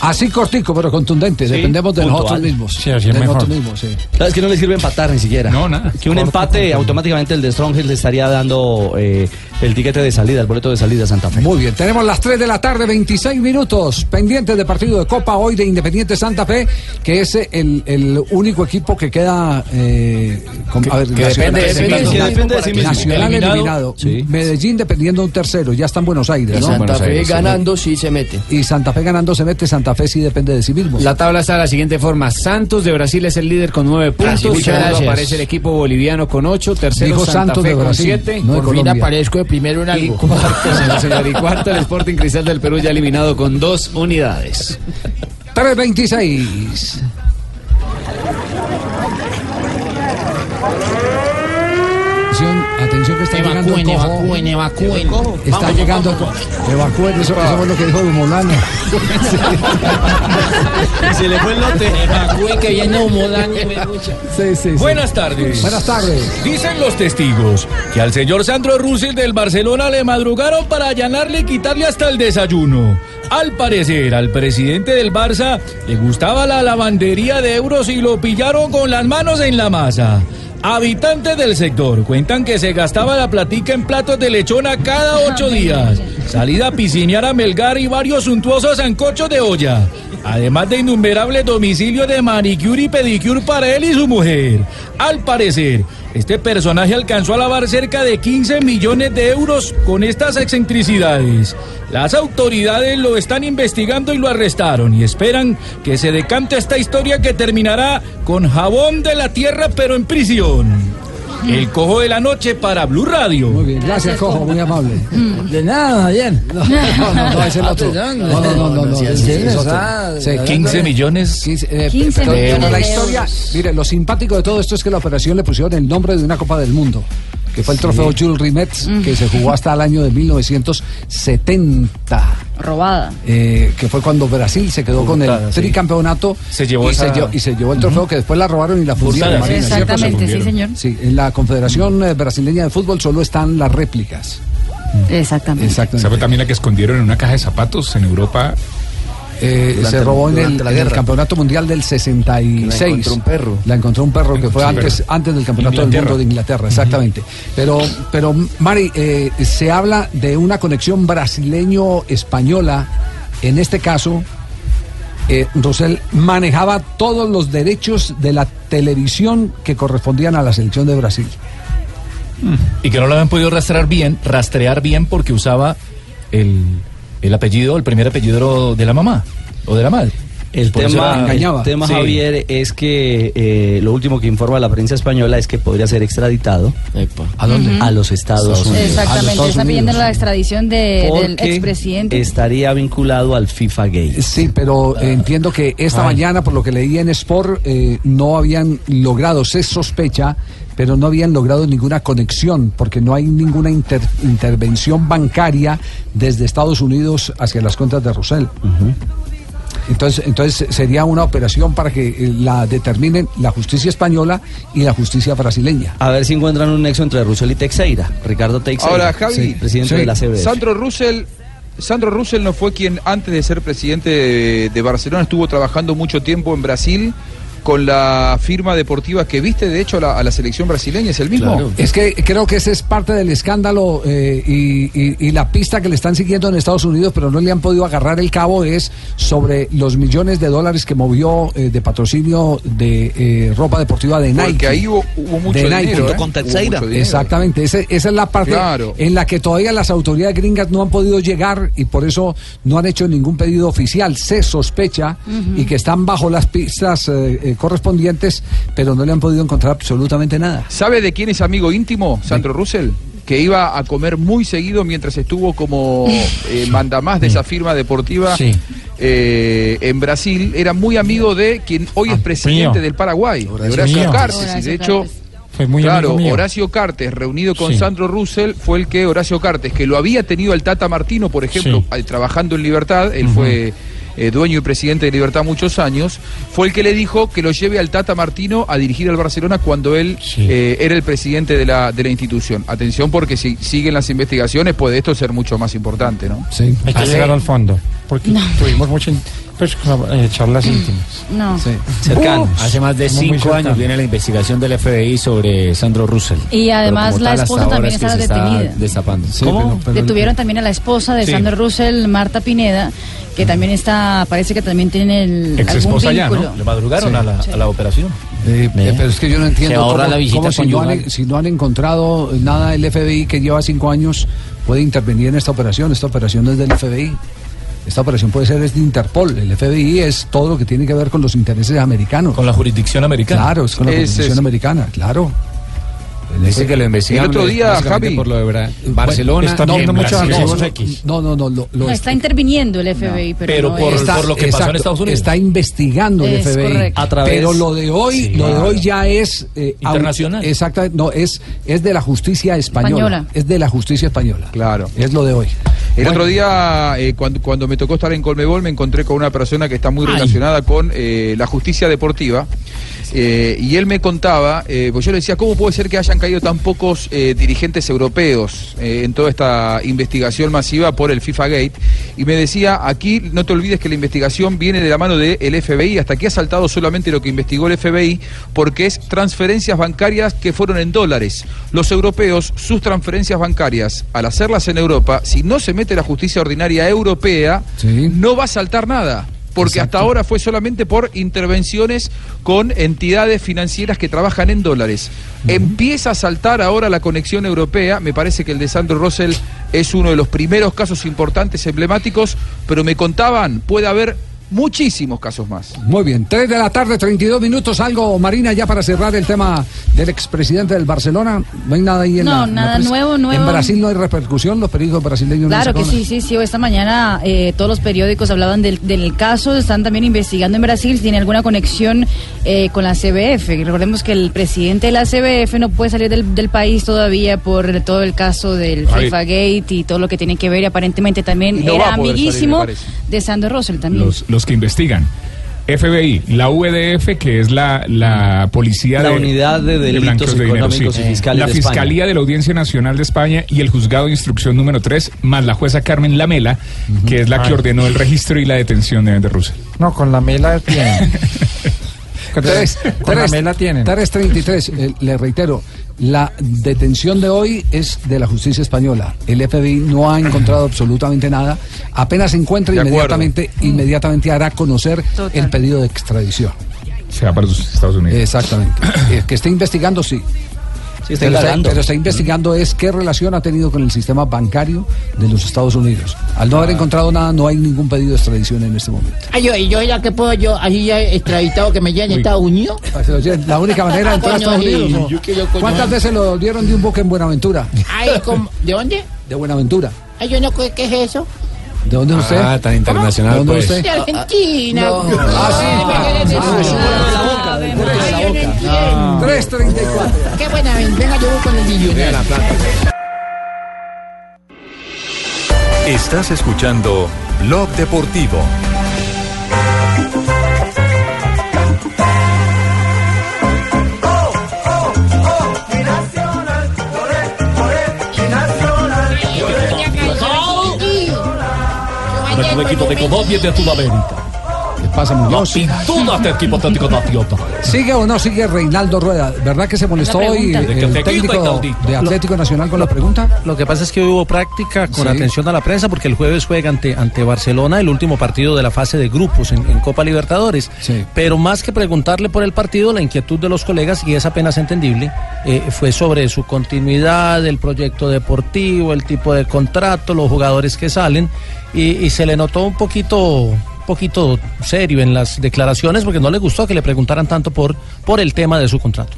[0.00, 1.46] Así cortico, pero contundente.
[1.48, 2.22] Dependemos de puntual.
[2.22, 2.74] nosotros mismos.
[2.74, 3.34] Sí, así de es mejor.
[3.36, 3.88] nosotros mismos, sí.
[4.18, 5.50] ¿Sabes que no le sirve empatar ni siquiera?
[5.50, 5.92] No, nada.
[6.00, 9.28] Que un Corto, empate automáticamente el de Strongest le estaría dando eh,
[9.62, 11.40] el tiquete de salida, el boleto de salida a Santa Fe.
[11.40, 15.36] Muy bien, tenemos las 3 de la tarde, 26 minutos, pendientes de partido de Copa
[15.36, 16.66] hoy de Independiente Santa Fe,
[17.02, 19.64] que es el, el único equipo que queda.
[19.72, 21.82] eh, con- a ver, que Nacional- depende de sí.
[21.88, 22.88] Nacional- Depende de sí mismo.
[22.90, 23.94] Nacional Eliminado.
[24.02, 24.28] eliminado.
[24.28, 26.66] Medellín dependiendo un tercero, ya está en Buenos Aires, Y ¿no?
[26.66, 27.32] Santa Buenos Fe Aires, sí.
[27.32, 28.40] ganando sí se mete.
[28.50, 30.98] Y Santa Fe ganando se mete, Santa Fe sí depende de sí mismo.
[31.00, 32.30] La tabla está de la siguiente forma.
[32.30, 34.26] Santos de Brasil es el líder con nueve puntos.
[34.42, 35.08] Brasil, muchas Segundo gracias.
[35.08, 36.74] aparece el equipo boliviano con ocho.
[36.74, 38.42] Tercero Dijo Santa Santos Fe de con Brasil, siete.
[38.44, 40.14] no de Por fin aparezco primero en algo.
[40.14, 43.90] Y cuarto, señor, señor, y cuarto el Sporting Cristal del Perú ya eliminado con dos
[43.94, 44.78] unidades.
[45.54, 47.03] 326.
[53.04, 54.14] Atención, atención que está llegando el Evacúen, cojo.
[54.14, 55.06] evacúen, evacúen.
[55.44, 56.36] Está Vamos, llegando vamos.
[56.70, 58.54] Evacúen, eso, eso es lo que dijo Dumolano.
[61.16, 61.86] se le fue el lote.
[62.04, 62.98] Evacúen que viene.
[64.36, 64.70] Sí, sí, sí.
[64.70, 65.62] Buenas tardes.
[65.62, 66.44] Buenas tardes.
[66.44, 71.44] Dicen los testigos que al señor Sandro Russell del Barcelona le madrugaron para allanarle y
[71.44, 72.98] quitarle hasta el desayuno.
[73.30, 78.70] Al parecer, al presidente del Barça le gustaba la lavandería de euros y lo pillaron
[78.70, 80.22] con las manos en la masa.
[80.62, 85.50] Habitantes del sector cuentan que se gastaba la platica en platos de lechona cada ocho
[85.50, 86.00] días.
[86.26, 89.86] Salida a piscinear a Melgar y varios suntuosos sancochos de olla.
[90.24, 94.60] Además de innumerables domicilios de manicure y pedicure para él y su mujer.
[94.98, 100.36] Al parecer, este personaje alcanzó a lavar cerca de 15 millones de euros con estas
[100.36, 101.54] excentricidades.
[101.90, 107.20] Las autoridades lo están investigando y lo arrestaron y esperan que se decante esta historia
[107.20, 111.03] que terminará con jabón de la tierra pero en prisión.
[111.48, 113.48] El cojo de la noche para Blue Radio.
[113.50, 114.94] Muy bien, gracias, Cojo, muy amable.
[115.50, 116.42] De nada, bien.
[116.52, 117.92] No, no, no, es el otro.
[117.92, 119.76] No, no, no, no, no, es- es otro.
[120.20, 121.40] Sí, 15 millones.
[121.44, 124.98] 15, eh, 15 pero- la historia, mire, lo simpático de todo esto es que la
[124.98, 127.04] operación le pusieron el nombre de una Copa del Mundo,
[127.54, 128.70] que fue el trofeo Jules Rimet,
[129.02, 132.36] que se jugó hasta el año de 1970.
[132.56, 133.12] Robada.
[133.26, 135.60] eh, que fue cuando Brasil se quedó con el sí.
[135.60, 138.46] tricampeonato Se llevó y, esa- se llevó, y se llevó el trofeo que después la
[138.46, 139.42] robaron y la fundieron.
[139.44, 139.54] Sí.
[139.54, 140.68] Exactamente, sí, señor.
[140.76, 144.38] Sí, en la Confederación eh, Brasileña de Fútbol solo están las réplicas.
[145.10, 145.66] Exactamente.
[145.66, 146.02] Exactamente.
[146.02, 148.54] ¿Sabe también la que escondieron en una caja de zapatos en Europa?
[149.40, 150.96] Eh, se robó en el, durante la en el guerra.
[150.96, 152.74] campeonato mundial del 66.
[152.74, 153.58] Que la encontró un perro.
[153.66, 157.22] La encontró un perro que fue Sí, antes, del campeonato del mundo de Inglaterra, exactamente.
[157.56, 157.78] Pero,
[158.12, 162.88] pero Mari, eh, se habla de una conexión brasileño-española.
[163.42, 164.22] En este caso,
[165.28, 170.96] eh, Rosell manejaba todos los derechos de la televisión que correspondían a la selección de
[170.96, 171.26] Brasil.
[172.82, 175.76] Y que no lo habían podido rastrear bien, rastrear bien porque usaba
[176.30, 176.62] el,
[177.26, 179.24] el apellido, el primer apellido de la mamá
[179.66, 180.12] o de la madre.
[180.52, 181.62] El Por tema, era- el engañaba.
[181.64, 181.94] tema Sí.
[181.94, 186.04] Javier, es que eh, lo último que informa la prensa española es que podría ser
[186.04, 186.72] extraditado.
[187.38, 187.76] ¿A dónde?
[187.80, 188.86] A los Estados Unidos.
[188.86, 189.30] Exactamente.
[189.32, 192.20] Estados Está pidiendo la extradición de- del expresidente.
[192.20, 194.22] estaría vinculado al FIFA Gate.
[194.22, 196.14] Sí, pero eh, entiendo que esta Ay.
[196.14, 200.36] mañana, por lo que leí en Sport, eh, no habían logrado, se sospecha,
[200.76, 205.78] pero no habían logrado ninguna conexión, porque no hay ninguna inter- intervención bancaria
[206.14, 208.48] desde Estados Unidos hacia las cuentas de Rosell.
[209.88, 214.40] Entonces, entonces sería una operación para que eh, la determinen la justicia española
[214.72, 215.94] y la justicia brasileña.
[215.98, 218.10] A ver si encuentran un nexo entre Russell y Teixeira.
[218.24, 218.90] Ricardo Teixeira.
[218.92, 220.42] Ahora, Javi, sí, presidente sí, de la CBF.
[220.42, 221.24] Sandro Russell,
[221.78, 226.22] Sandro Russell no fue quien antes de ser presidente de, de Barcelona estuvo trabajando mucho
[226.22, 227.12] tiempo en Brasil
[227.64, 231.18] con la firma deportiva que viste de hecho a la, a la selección brasileña, es
[231.18, 231.72] el mismo.
[231.78, 235.80] Es que creo que ese es parte del escándalo eh, y, y- y la pista
[235.80, 238.62] que le están siguiendo en Estados Unidos, pero no le han podido agarrar el cabo,
[238.64, 244.20] es sobre los millones de dólares que movió eh, de patrocinio de eh, ropa deportiva
[244.20, 244.44] de Nike.
[244.50, 245.80] Porque ahí hubo, hubo mucho De Nike.
[245.86, 246.08] dinero.
[246.10, 246.16] ¿eh?
[246.16, 246.78] con Hubo Teixeira.
[246.78, 247.02] mucho dinero.
[247.02, 248.94] Exactamente, ese- esa es la parte Claro.
[248.98, 252.76] en la que todavía las autoridades gringas no han podido llegar y por eso no
[252.78, 254.16] han hecho ningún pedido oficial.
[254.16, 255.16] Se sospecha
[255.56, 258.42] y que están bajo las pistas eh, eh, correspondientes,
[258.74, 260.64] pero no le han podido encontrar absolutamente nada.
[260.68, 262.90] ¿Sabe de quién es amigo íntimo, Sandro Russell?
[263.24, 266.06] Que iba a comer muy seguido mientras estuvo como
[266.50, 268.52] eh, mandamás de esa firma deportiva Sí.
[268.98, 270.52] eh, en Brasil.
[270.54, 272.82] Era muy amigo de quien hoy es presidente mío.
[272.82, 274.12] del Paraguay, de Horacio Horacio.
[274.12, 274.56] Cartes.
[274.58, 275.04] Y de hecho.
[275.56, 276.16] Fue muy claro.
[276.16, 277.78] Horacio Cartes, reunido con Sí.
[277.78, 281.44] Sandro Russell, fue el que Horacio Cartes, que lo había tenido el Tata Martino, por
[281.44, 282.00] ejemplo, Sí.
[282.00, 283.72] eh, trabajando en Libertad, él fue
[284.16, 286.20] eh, dueño y presidente de Libertad muchos años,
[286.52, 289.58] fue el que le dijo que lo lleve al Tata Martino a dirigir al Barcelona
[289.58, 290.46] cuando él Sí.
[290.48, 292.64] eh, era el presidente de la, de la institución.
[292.66, 296.46] Atención porque si siguen las investigaciones puede esto ser mucho más importante, ¿no?
[296.50, 296.74] Sí.
[296.84, 299.14] Hay que llegar al fondo, porque tuvimos muchas
[299.58, 299.76] pues,
[300.10, 301.04] eh, charlas íntimas.
[301.34, 301.58] No.
[302.02, 302.48] Cercanos.
[302.60, 306.38] Hace más de cinco años viene la investigación del FBI sobre Sandro Russell.
[306.50, 308.72] Y además Pero la esposa también es que está detenida.
[308.76, 309.26] destapando.
[309.42, 309.80] ¿Cómo?
[309.92, 311.32] Detuvieron también a la esposa de Sí.
[311.32, 312.92] Sandro Russell, Marta Pineda,
[313.34, 316.54] que también está, parece que también tiene el, Ex algún esposa ya, ¿no?
[316.56, 317.16] Le madrugaron Sí.
[317.16, 318.08] a, la, a la operación.
[318.46, 320.66] Eh, eh, pero es que yo no entiendo Se ahorra cómo, la visita cómo si,
[320.66, 324.28] no han, si no han encontrado nada el FBI que lleva cinco años
[324.66, 325.90] puede intervenir en esta operación.
[325.90, 327.16] Esta operación es del FBI.
[327.86, 329.36] Esta operación puede ser es de Interpol.
[329.38, 332.34] El FBI es todo lo que tiene que ver con los intereses americanos.
[332.34, 333.42] Con la jurisdicción americana.
[333.42, 335.30] Claro, es con la jurisdicción es- americana, claro.
[336.42, 339.46] Dice que lo investigan El otro día, Javi, por lo de Bra- Barcelona.
[339.46, 341.02] Está no, viendo en muchas no, X.
[341.04, 344.34] no, no, no, lo, lo No, está interviniendo el FBI, pero, Pero no por- lo
[344.34, 345.20] que pasó en Estados Unidos.
[345.20, 346.72] Está investigando el FBI.
[346.72, 347.00] correcto.
[347.00, 350.44] A través- pero lo de hoy, Sí, lo de hoy ya es eh, Internacional.
[350.44, 352.96] Exactamente, no es es de la justicia española.
[352.96, 353.26] Española.
[353.34, 354.48] Es de la justicia española.
[354.50, 354.90] Claro.
[354.96, 355.46] Es lo de hoy.
[355.96, 359.16] El Bueno, otro día, eh, cuando, cuando me tocó estar en Colmebol, me encontré con
[359.16, 360.14] una persona que está muy Ay.
[360.14, 362.46] relacionada con eh, la justicia deportiva.
[363.12, 366.18] Eh, y él me contaba, eh, pues yo le decía, ¿cómo puede ser que hayan
[366.18, 371.48] caído tan pocos eh, dirigentes europeos eh, en toda esta investigación masiva por el FIFA
[371.48, 371.72] Gate?
[372.16, 375.62] Y me decía, aquí no te olvides que la investigación viene de la mano del
[375.62, 378.20] FBI, hasta aquí ha saltado solamente lo que investigó el FBI,
[378.52, 381.44] porque es transferencias bancarias que fueron en dólares.
[381.72, 386.40] Los europeos, sus transferencias bancarias, al hacerlas en Europa, si no se mete la justicia
[386.40, 389.26] ordinaria europea, no va a saltar nada.
[389.54, 392.10] Porque hasta ahora fue solamente por intervenciones
[392.42, 395.10] con entidades financieras que trabajan en dólares.
[395.46, 398.00] Empieza a saltar ahora la conexión europea.
[398.00, 399.32] Me parece que el de Sandro Russell
[399.72, 402.36] es uno de los primeros casos importantes, emblemáticos,
[402.66, 404.16] pero me contaban, puede haber
[404.54, 405.72] muchísimos casos más.
[405.82, 407.80] Muy bien, 3 de la tarde, 32 minutos.
[407.80, 411.42] Algo, Marina, ya para cerrar el tema del expresidente del Barcelona.
[411.66, 413.42] No hay nada ahí en No, la- en la nada nuevo, nuevo.
[413.42, 416.36] En Brasil no hay repercusión, los periódicos brasileños no Claro que sí, sí, sí.
[416.36, 420.96] Esta mañana eh, todos los periódicos hablaban del, del caso, están también investigando en Brasil
[420.96, 422.06] si tiene alguna conexión
[422.44, 423.48] eh, con la CBF.
[423.48, 427.80] Recordemos que el presidente de la CBF no puede salir del, del país todavía por
[427.80, 429.04] todo el caso del Ay.
[429.06, 430.62] FIFA Gate y todo lo que tiene que ver.
[430.62, 432.64] Y aparentemente también Y no va era salir, amiguísimo
[433.08, 434.04] de Sandro Russell también.
[434.06, 435.06] Los, los que investigan.
[435.66, 440.44] FBI, la UEDF, que es la, la policía La de, Unidad de Delitos blancos de
[440.44, 443.70] dinero, Económicos y Fiscales La de Fiscalía de la Audiencia Nacional de España y el
[443.70, 446.58] Juzgado de Instrucción número 3, más la jueza Carmen Lamela,
[447.06, 449.56] que es la que ordenó el registro y la detención de, de Russell.
[449.78, 451.10] No, con la mela tienen.
[452.34, 453.86] Tres, Con la tres- mela tienen.
[453.86, 455.62] 3.33, eh, le reitero,
[455.98, 459.14] la detención de hoy es de la justicia española.
[459.26, 461.56] El FBI no ha encontrado absolutamente nada.
[461.92, 462.34] Apenas
[462.80, 462.88] acuerdo.
[462.88, 466.52] inmediatamente, inmediatamente hará conocer el pedido de extradición.
[467.08, 468.18] Se va para los Estados Unidos.
[468.18, 468.74] Exactamente.
[469.10, 470.20] Eh, que esté investigando, sí.
[471.06, 471.68] Sí, está pero, está, indagando.
[471.68, 474.86] pero está investigando es qué relación ha tenido con el sistema bancario
[475.18, 476.16] de los Estados Unidos.
[476.36, 479.18] Al no haber encontrado nada, no hay ningún pedido de extradición en este momento.
[479.32, 482.14] Ay, yo, y yo ya que puedo yo, así ya extraditado que me lleven a
[482.16, 482.80] Estados Unidos.
[483.46, 484.90] La única manera de entrar a Estados Unidos.
[484.90, 485.08] ¿no?
[485.08, 485.60] yo que yo, coño.
[485.60, 487.66] ¿Cuántas veces lo dieron de un buque en Buenaventura?
[487.90, 488.50] Ay, ¿cómo?
[488.62, 489.04] ¿de dónde?
[489.28, 489.90] De Buenaventura.
[490.18, 491.26] Ay, yo no sé qué es eso.
[491.84, 492.40] ¿De dónde es usted?
[492.42, 493.64] Ah, tan internacional, ¿De dónde pues.
[493.64, 493.82] es usted?
[493.82, 494.80] De Argentina.
[494.82, 495.04] No.
[495.20, 495.66] Ah, sí.
[495.66, 497.58] Ah, de la boca.
[499.26, 500.36] 3.34.
[500.38, 501.92] Qué buena, ven, venga, yo voy con el niño.
[505.86, 507.08] Estás escuchando
[507.42, 508.38] Blog Deportivo.
[522.36, 524.06] Nuestro equipo de Colombia y de Sudamérica.
[524.80, 525.50] ¿Qué pasa, Muñoz?
[525.50, 527.26] Sin duda este equipo técnico nacional.
[527.62, 529.32] ¿Sigue o no sigue Reinaldo Rueda?
[529.42, 530.58] ¿Verdad que se molestó hoy pregunta.
[530.58, 530.88] el ¿De qué te
[531.20, 533.40] quita, técnico de Atlético Nacional con la pregunta?
[533.46, 535.08] Lo que pasa es que hubo práctica con Sí.
[535.08, 538.62] atención a la prensa porque el jueves juega ante, ante Barcelona el último partido de
[538.62, 540.70] la fase de grupos en, en Copa Libertadores.
[541.14, 544.58] Pero más que preguntarle por el partido, la inquietud de los colegas, y es apenas
[544.58, 545.10] entendible,
[545.46, 550.88] eh, fue sobre su continuidad, el proyecto deportivo, el tipo de contrato, los jugadores que
[550.88, 551.28] salen,
[551.74, 553.50] y, se le notó un poquito
[553.86, 557.76] poquito serio en las declaraciones porque no le gustó que le preguntaran tanto por,
[558.06, 559.12] por el tema de su contrato.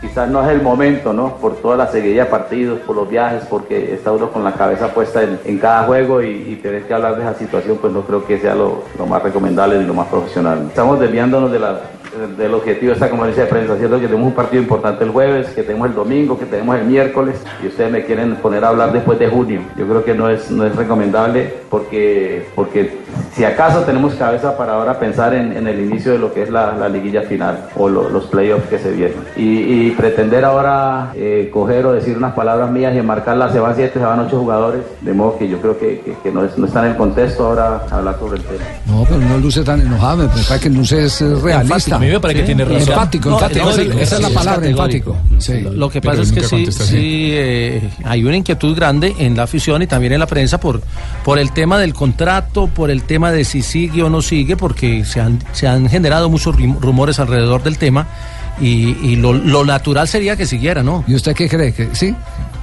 [0.00, 1.36] Quizás no es el momento, ¿no?
[1.38, 4.94] Por toda la seguidilla de partidos, por los viajes, porque está uno con la cabeza
[4.94, 8.24] puesta en, cada juego y, y tener que hablar de esa situación, pues no creo
[8.24, 10.66] que sea lo, lo más recomendable ni lo más profesional.
[10.68, 11.80] Estamos desviándonos de la,
[12.36, 15.48] del objetivo de esta conferencia de prensa, cierto que tenemos un partido importante el jueves,
[15.48, 18.92] que tenemos el domingo, que tenemos el miércoles, y ustedes me quieren poner a hablar
[18.92, 19.60] después de junio.
[19.76, 22.98] Yo creo que no es, no es recomendable porque, porque
[23.34, 26.50] si acaso tenemos cabeza para ahora pensar en, en el inicio de lo que es
[26.50, 29.16] la, la liguilla final o lo- los playoffs que se vienen.
[29.36, 33.74] Y, y pretender ahora eh, coger o decir unas palabras mías y enmarcarlas, se van
[33.74, 36.56] siete, se van ocho jugadores, de modo que yo creo que, que- que no, es-
[36.58, 38.64] no está en el contexto ahora hablar sobre el tema.
[38.86, 41.98] No, pero no luce tan enojado, me parece que luce es eh, realista.
[42.06, 42.80] Mí me parece que tiene razón.
[42.88, 44.66] Enfático, No, enfático, esa- es la palabra.
[45.38, 45.60] Sí.
[45.72, 49.82] Lo, que Pero pasa es que sí, eh, hay una inquietud grande en la afición
[49.82, 50.82] y también en la prensa por,
[51.24, 55.04] por el tema del contrato, por el tema de si sigue o no sigue, porque
[55.04, 58.06] se han, se han generado muchos rumores alrededor del tema
[58.60, 61.04] y, y lo, lo natural sería que siguiera, ¿no?
[61.06, 61.72] ¿Y usted qué cree?
[61.72, 62.14] que sí?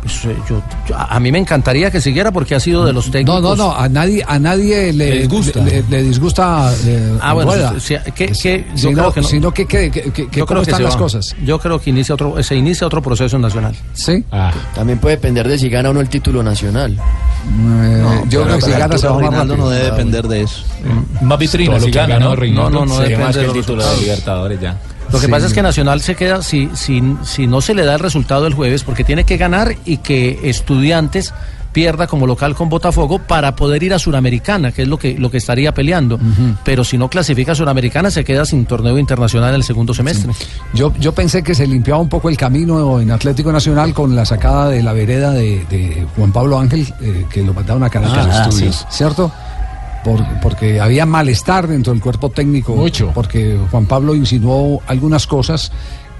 [0.03, 3.09] Pues, eh, yo, yo- a mí me encantaría que siguiera porque ha sido de los
[3.09, 3.41] técnicos.
[3.41, 5.61] No, no, no, a nadie, a nadie le, Le disgusta.
[5.63, 7.73] le, le- le disgusta eh, Ah, bueno, Rueda.
[7.79, 9.27] si- si- que- que- yo sino, creo que no.
[9.29, 10.99] sino que, que, que, Yo cómo creo que están se las va.
[10.99, 11.35] cosas.
[11.45, 13.73] Yo creo que inicia otro, se inicia otro proceso nacional.
[13.93, 14.25] Sí.
[14.75, 16.91] También puede depender de si gana o no el título nacional.
[16.93, 20.63] Eh, yo creo que si gana se va más no debe depender de eso.
[21.21, 22.35] Más vitrina si gana, ¿no?
[22.35, 23.97] No, no, no sería depende más que de el título de.
[24.01, 24.77] Libertadores ya.
[25.13, 25.31] Lo que Sí.
[25.31, 28.45] pasa es que Nacional se queda si, si, si no se le da el resultado
[28.47, 31.33] el jueves porque tiene que ganar y que Estudiantes
[31.71, 35.31] pierda como local con Botafogo para poder ir a Suramericana, que es lo que, lo
[35.31, 36.19] que estaría peleando.
[36.63, 40.31] Pero si no clasifica a Suramericana, se queda sin torneo internacional en el segundo semestre.
[40.75, 44.23] Yo, yo pensé que se limpiaba un poco el camino en Atlético Nacional con la
[44.23, 48.27] sacada de la vereda de, de Juan Pablo Ángel, eh, que lo mandaron a Caracas
[48.31, 48.85] Ah, Estudios, sí.
[48.91, 49.31] ¿cierto?
[50.03, 52.75] Por- porque había malestar dentro del cuerpo técnico.
[52.75, 53.11] Mucho.
[53.13, 55.71] Porque Juan Pablo insinuó algunas cosas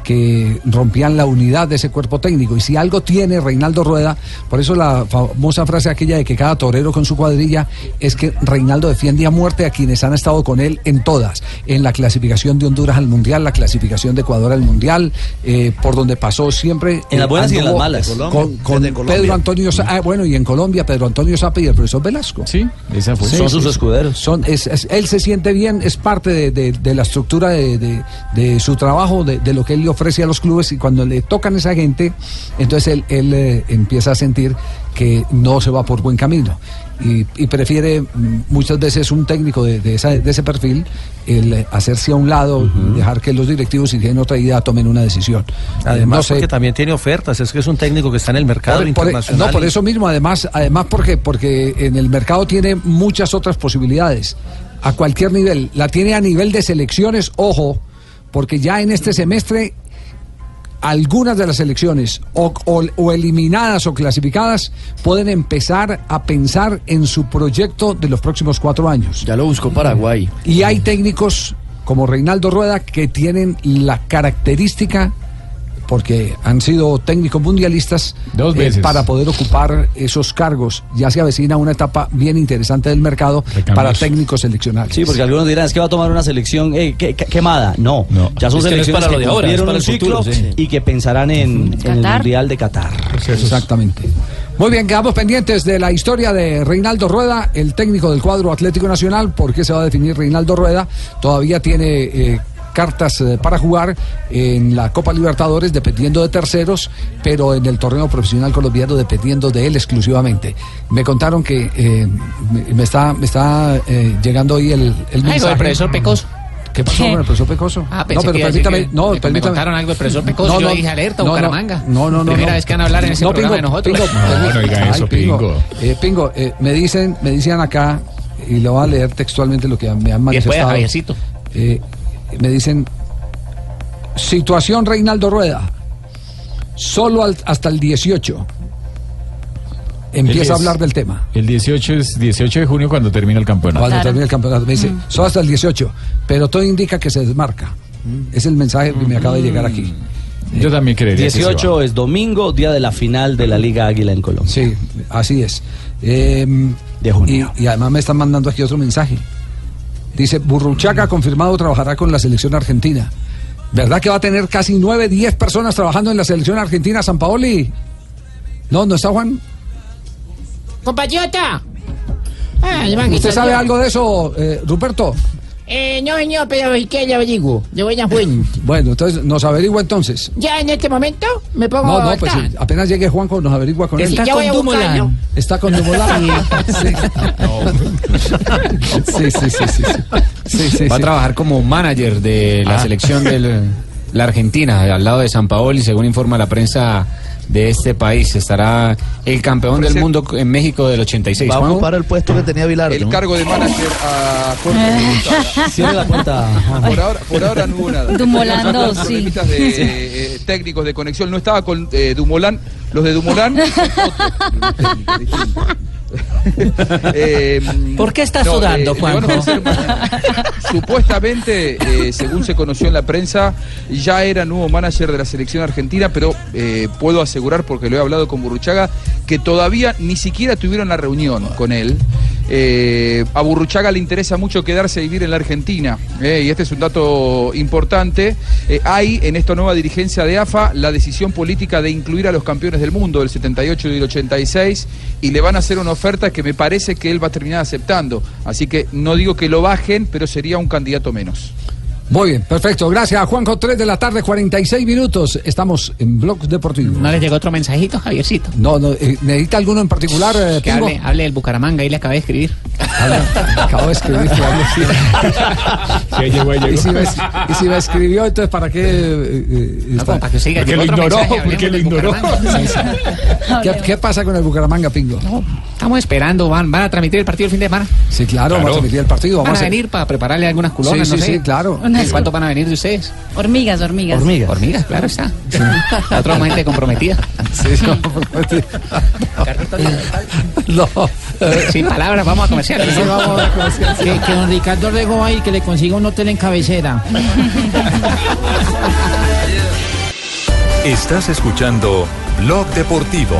[0.03, 2.55] que rompían la unidad de ese cuerpo técnico.
[2.57, 4.17] Y si algo tiene Reinaldo Rueda,
[4.49, 7.67] por eso la famosa frase aquella de que cada torero con su cuadrilla,
[7.99, 11.41] es que Reinaldo defiende a muerte a quienes han estado con él en todas.
[11.65, 15.11] En la clasificación de Honduras al Mundial, la clasificación de Ecuador al Mundial,
[15.43, 17.01] eh, por donde pasó siempre.
[17.09, 18.07] En las buenas y en las malas.
[18.09, 19.05] Con, Colombia, con.
[19.07, 22.43] Pedro Antonio Sa- ah, bueno, y en Colombia, Pedro Antonio Zapa y el profesor Velasco.
[22.45, 23.29] Sí, esa fue.
[23.29, 24.17] Son sus escuderos.
[24.17, 27.77] Son, es- es- él se siente bien, es parte de, de- de la estructura de,
[27.77, 28.03] de-
[28.35, 31.05] de su trabajo, de, de lo que él le ofrece a los clubes y cuando
[31.05, 32.11] le tocan a esa gente,
[32.59, 34.55] entonces él, él, eh, empieza a sentir
[34.93, 36.59] que no se va por buen camino.
[37.03, 40.85] Y, y prefiere mm, muchas veces un técnico de, de esa- de ese perfil
[41.25, 45.01] el hacerse a un lado, dejar que los directivos si tienen otra idea tomen una
[45.01, 45.43] decisión.
[45.85, 48.37] Además, No sé, porque también tiene ofertas, es que es un técnico que está en
[48.37, 49.47] el mercado por- por- internacional.
[49.47, 54.37] no, por eso mismo, además, además porque, porque en el mercado tiene muchas otras posibilidades,
[54.81, 55.71] a cualquier nivel.
[55.73, 57.79] La tiene a nivel de selecciones, ojo,
[58.31, 59.73] porque ya en este semestre
[60.83, 64.71] algunas de las selecciones o, o- o eliminadas o clasificadas
[65.01, 69.23] pueden empezar a pensar en su proyecto de los próximos cuatro años.
[69.25, 70.29] Ya lo buscó Paraguay.
[70.45, 71.55] Y hay técnicos
[71.85, 75.13] como Reinaldo Rueda que tienen la característica,
[75.93, 80.83] porque han sido técnicos mundialistas, Dos eh, para poder ocupar esos cargos.
[80.95, 83.43] Ya se avecina una etapa bien interesante del mercado
[83.75, 84.91] para técnicos seleccionados.
[84.95, 87.75] Sí, porque algunos dirán, es que va a tomar una selección eh, que- que- quemada.
[87.77, 88.07] No,
[88.41, 89.83] ya son Es que no es selecciones para que lo de ahora, es para el
[89.83, 90.49] futuro, ciclo sí.
[90.63, 92.11] y que pensarán en, en el.
[92.13, 92.91] Mundial de Qatar.
[93.27, 94.01] Exactamente.
[94.57, 98.87] Muy bien, quedamos pendientes de la historia de Reinaldo Rueda, el técnico del cuadro Atlético
[98.87, 99.31] Nacional.
[99.35, 100.87] ¿Por qué se va a definir Reinaldo Rueda?
[101.21, 102.39] Todavía tiene eh,
[102.73, 103.95] cartas eh, para jugar
[104.29, 106.89] en la Copa Libertadores dependiendo de terceros,
[107.23, 110.55] pero en el torneo profesional colombiano dependiendo de él exclusivamente.
[110.89, 112.07] Me contaron que eh,
[112.51, 115.47] me, me está, me está eh, llegando hoy el, el Ay, mensaje.
[115.49, 116.25] del profesor Pecoso.
[116.73, 117.85] ¿Qué pasó con el profesor Pecoso?
[117.91, 119.49] Ah, pensé no, pero que a permítame, no, me permítame.
[119.51, 121.83] contaron algo del profesor Pecoso, yo dije, alerta, Bucaramanga.
[121.87, 122.31] No, no, no.
[122.31, 122.55] Primera no.
[122.55, 123.99] vez que van a hablar en ese programa de nosotros.
[123.99, 125.63] Pingo, No, no diga eso, Pingo.
[125.81, 127.99] Eh, Pingo, eh, me dicen, me dicen acá,
[128.49, 130.69] y lo voy a leer textualmente lo que me han Después, manifestado.
[130.69, 131.15] Javiercito.
[131.53, 131.79] Eh,
[132.39, 132.85] me dicen,
[134.15, 135.69] situación Reinaldo Rueda,
[136.75, 138.45] solo al- hasta el 18.
[140.13, 141.27] Empieza a hablar del tema.
[141.33, 143.79] El 18 es 18 de junio cuando termina el campeonato.
[143.83, 144.63] Cuando termine el campeonato.
[144.65, 145.91] Me dice, solo hasta el 18,
[146.27, 147.73] pero todo indica que se desmarca.
[148.31, 149.91] Es el mensaje que me acaba de llegar aquí.
[150.59, 153.87] Yo también creería que sí 18 es domingo, día de la final de la Liga
[153.87, 154.53] Águila en Colombia.
[154.53, 154.73] Sí,
[155.09, 155.63] así es.
[156.03, 156.45] Eh,
[157.01, 157.51] de junio.
[157.57, 159.17] Y, y además me están mandando aquí otro mensaje.
[160.15, 163.11] Dice, Burruchaga confirmado trabajará con la selección argentina.
[163.71, 167.17] ¿Verdad que va a tener casi 9, 10 personas trabajando en la selección argentina, San
[167.17, 167.71] Paoli?
[168.69, 169.39] No, ¿no está Juan?
[170.83, 171.61] Compatriota.
[172.61, 175.13] Ah, ¿Usted sabe algo de eso, eh, Ruperto?
[175.65, 177.63] Eh, no, señor, pero es que le averiguo.
[177.71, 178.47] De buena fuente.
[178.63, 180.31] Bueno, entonces nos averigua entonces.
[180.35, 183.53] Ya en este momento me pongo No, no, a pues sí, apenas llegue Juanjo nos
[183.53, 184.07] averigua con él.
[184.09, 184.53] Está voy con a.
[184.57, 185.17] Dumoulin.
[185.35, 186.03] Está con Dumoulin.
[186.67, 186.93] Sí.
[189.17, 189.83] Sí, sí, sí, sí.
[190.45, 192.79] Sí, sí, Va a trabajar como manager de la Ah.
[192.79, 193.61] selección de
[194.11, 197.07] la Argentina, al lado de San Paolo, y según informa la prensa
[197.47, 201.49] de este país, estará el campeón del mundo en México del 86.
[201.49, 201.75] Va a Juanjo.
[201.75, 202.93] ocupar el puesto que tenía Vilar.
[202.93, 205.69] El cargo de manager a Gurruchaga.
[205.69, 206.47] Cierre la puerta.
[206.85, 208.17] Por ahora, por ahora no hubo nada.
[208.17, 209.21] Dumoulin Los dos, sí.
[209.29, 211.29] de eh, técnicos de conexión.
[211.31, 212.59] No estaba con eh, Dumoulin.
[212.93, 213.57] Los de Dumoulin.
[217.15, 217.61] Eh,
[217.95, 220.09] ¿Por qué no, sudando, eh, ofrecer ma-
[220.71, 221.77] Supuestamente,
[222.07, 223.53] eh, según se conoció en la prensa,
[223.89, 226.33] ya era nuevo manager de la selección argentina, pero
[226.99, 228.89] puedo asegurar, porque lo he hablado con Burruchaga,
[229.27, 231.97] que todavía ni siquiera tuvieron la reunión con él.
[232.49, 236.63] Eh, a Burruchaga le interesa mucho quedarse a vivir en la Argentina, eh, y este
[236.63, 238.35] es un dato importante.
[238.67, 242.43] Eh, hay en esta nueva dirigencia de AFA la decisión política de incluir a los
[242.43, 244.87] campeones del mundo del 78 y del 86,
[245.21, 247.61] y le van a hacer una oferta que me parece que él va a terminar
[247.61, 248.21] aceptando.
[248.43, 251.53] Así que no digo que lo bajen, pero sería un candidato menos.
[252.09, 252.89] Muy bien, perfecto.
[252.89, 253.57] Gracias, Juanjo.
[253.57, 255.39] 3 de la tarde, 46 minutos.
[255.43, 256.99] Estamos en Blog Deportivo.
[256.99, 258.49] ¿No le llegó otro mensajito, Javiercito?
[258.57, 258.91] No, no.
[258.93, 262.19] eh, ¿Necesita alguno en particular, eh, Que hable, hable del Bucaramanga, ahí le acabé de
[262.19, 262.55] escribir.
[263.57, 264.29] Acabo de escribir.
[264.29, 264.81] que hable, sí.
[266.31, 266.67] llegó, llegó.
[266.69, 268.81] Y si, me, y si me escribió, entonces, ¿para qué?
[268.83, 270.19] eh, eh, está?
[270.19, 272.13] para que siga, Porque lo ignoró, mensaje, porque lo ignoró.
[272.13, 273.61] Bucaramanga.
[273.63, 275.19] ¿Qué, qué pasa con el Bucaramanga, Pingo?
[275.73, 277.87] Estamos esperando, van, van a transmitir el partido el fin de semana.
[278.09, 279.37] Sí, claro, vamos a transmitir el partido.
[279.37, 281.33] Van Vamos a a venir para prepararle algunas culonas, Sí, no sí, sé.
[281.33, 281.79] sí, claro.
[281.99, 283.11] Unas- ¿Cuántos van a venir de ustedes?
[283.35, 284.19] Hormigas, hormigas.
[284.19, 284.49] Hormigas.
[284.49, 285.31] Hormigas, claro está.
[286.17, 287.17] Otra gente comprometida.
[290.67, 290.87] No.
[291.71, 292.93] Sin palabras, vamos a comerciales.
[292.93, 293.97] Sí, vamos a comerciales.
[293.99, 297.03] Que, que don Ricardo Rego ahí, que le consiga un hotel en cabecera.
[300.85, 302.07] Estás escuchando
[302.39, 303.37] Blog Deportivo.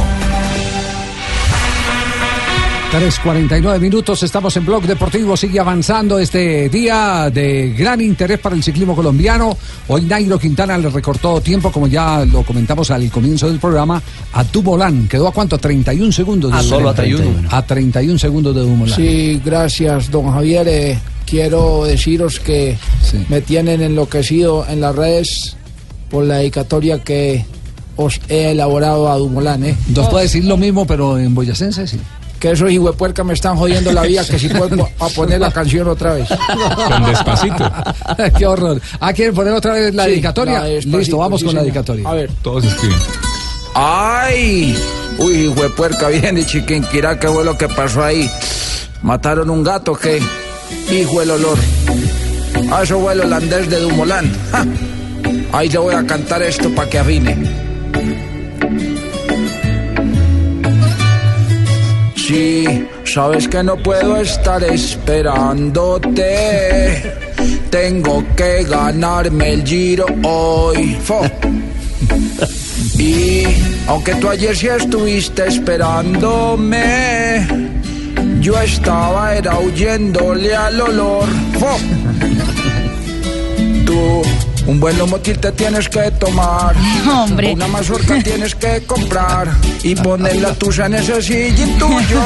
[2.93, 8.61] 3.49 minutos, estamos en Blog Deportivo, sigue avanzando este día de gran interés para el
[8.61, 9.57] ciclismo colombiano.
[9.87, 13.99] Hoy Nairo Quintana le recortó tiempo, como ya lo comentamos al comienzo del programa,
[14.33, 15.07] a Dumoulin.
[15.07, 15.57] ¿Quedó a cuánto?
[15.57, 16.51] 31 segundos.
[16.51, 17.17] de Ah, solo a Dumoulin.
[17.17, 17.49] 31.
[17.51, 18.95] A 31 segundos de Dumoulin.
[18.95, 20.67] Sí, gracias, don Javier.
[20.67, 22.77] Eh, quiero deciros que
[23.27, 25.57] me tienen enloquecido en las redes
[26.11, 27.43] por la dedicatoria que
[27.95, 29.75] os he elaborado a Dumolán, ¿eh?
[29.95, 31.87] ¿Nos puede decir lo mismo, pero en boyacense?
[31.87, 31.97] Sí.
[32.43, 35.87] Que esos hijuepuercas me están jodiendo la vida, que si puedo a poner la canción
[35.87, 36.27] otra vez.
[36.27, 37.71] Con despacito.
[38.37, 38.81] Qué horror.
[38.99, 40.59] Ah, ¿quieren poner otra vez la Sí, dedicatoria?
[40.59, 42.05] la Listo, vamos sí, con la dedicatoria.
[42.05, 42.29] A ver.
[42.41, 42.97] Todos escriben.
[43.75, 44.77] ¡Ay!
[45.19, 48.29] Uy, hijo de puerca, bien de Chiquinquirá, ¿qué fue lo que pasó ahí?
[49.03, 50.21] ¿Mataron un gato qué?
[50.91, 51.57] Hijo el olor.
[52.73, 54.33] Ah, eso fue el holandés de Dumoulin.
[54.51, 54.65] ¡Ja!
[55.53, 57.62] Ahí te voy a cantar esto para que afine.
[63.05, 67.13] Sabes que no puedo estar esperándote.
[67.69, 70.97] Tengo que ganarme el giro hoy.
[71.03, 71.21] Fo.
[72.97, 73.43] Y
[73.88, 77.45] aunque tú ayer sí estuviste esperándome,
[78.39, 81.27] yo estaba era huyéndole al olor.
[81.59, 81.77] Fo.
[83.86, 84.23] Tú,
[84.68, 86.76] un buen lomotil te tienes que tomar.
[87.09, 87.53] Hombre.
[87.53, 89.49] Una mazorca tienes que comprar
[89.84, 92.22] y poner la tuya en ese sillín tuyo.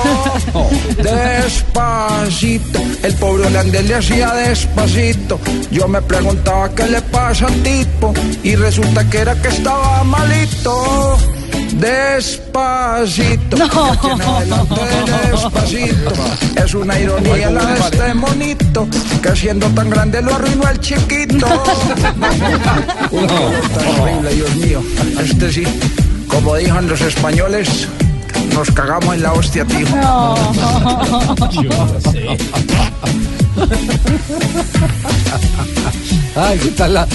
[1.04, 5.40] Despacito, el pobre holandés le hacía despacito.
[5.72, 8.14] Yo me preguntaba qué le pasa al tipo
[8.44, 11.37] y resulta que era que estaba malito.
[11.80, 13.68] Despacito, No.
[15.32, 16.12] despacito.
[16.56, 18.88] Es una ironía la de este monito,
[19.22, 21.46] que siendo tan grande lo arruinó el chiquito.
[21.50, 21.60] Tan
[24.00, 24.82] horrible, Dios mío.
[25.22, 25.64] Este sí,
[26.28, 27.88] como dijan los españoles,
[28.54, 29.86] nos cagamos en la hostia, tío.
[36.36, 37.06] Ay, ¿qué tal la,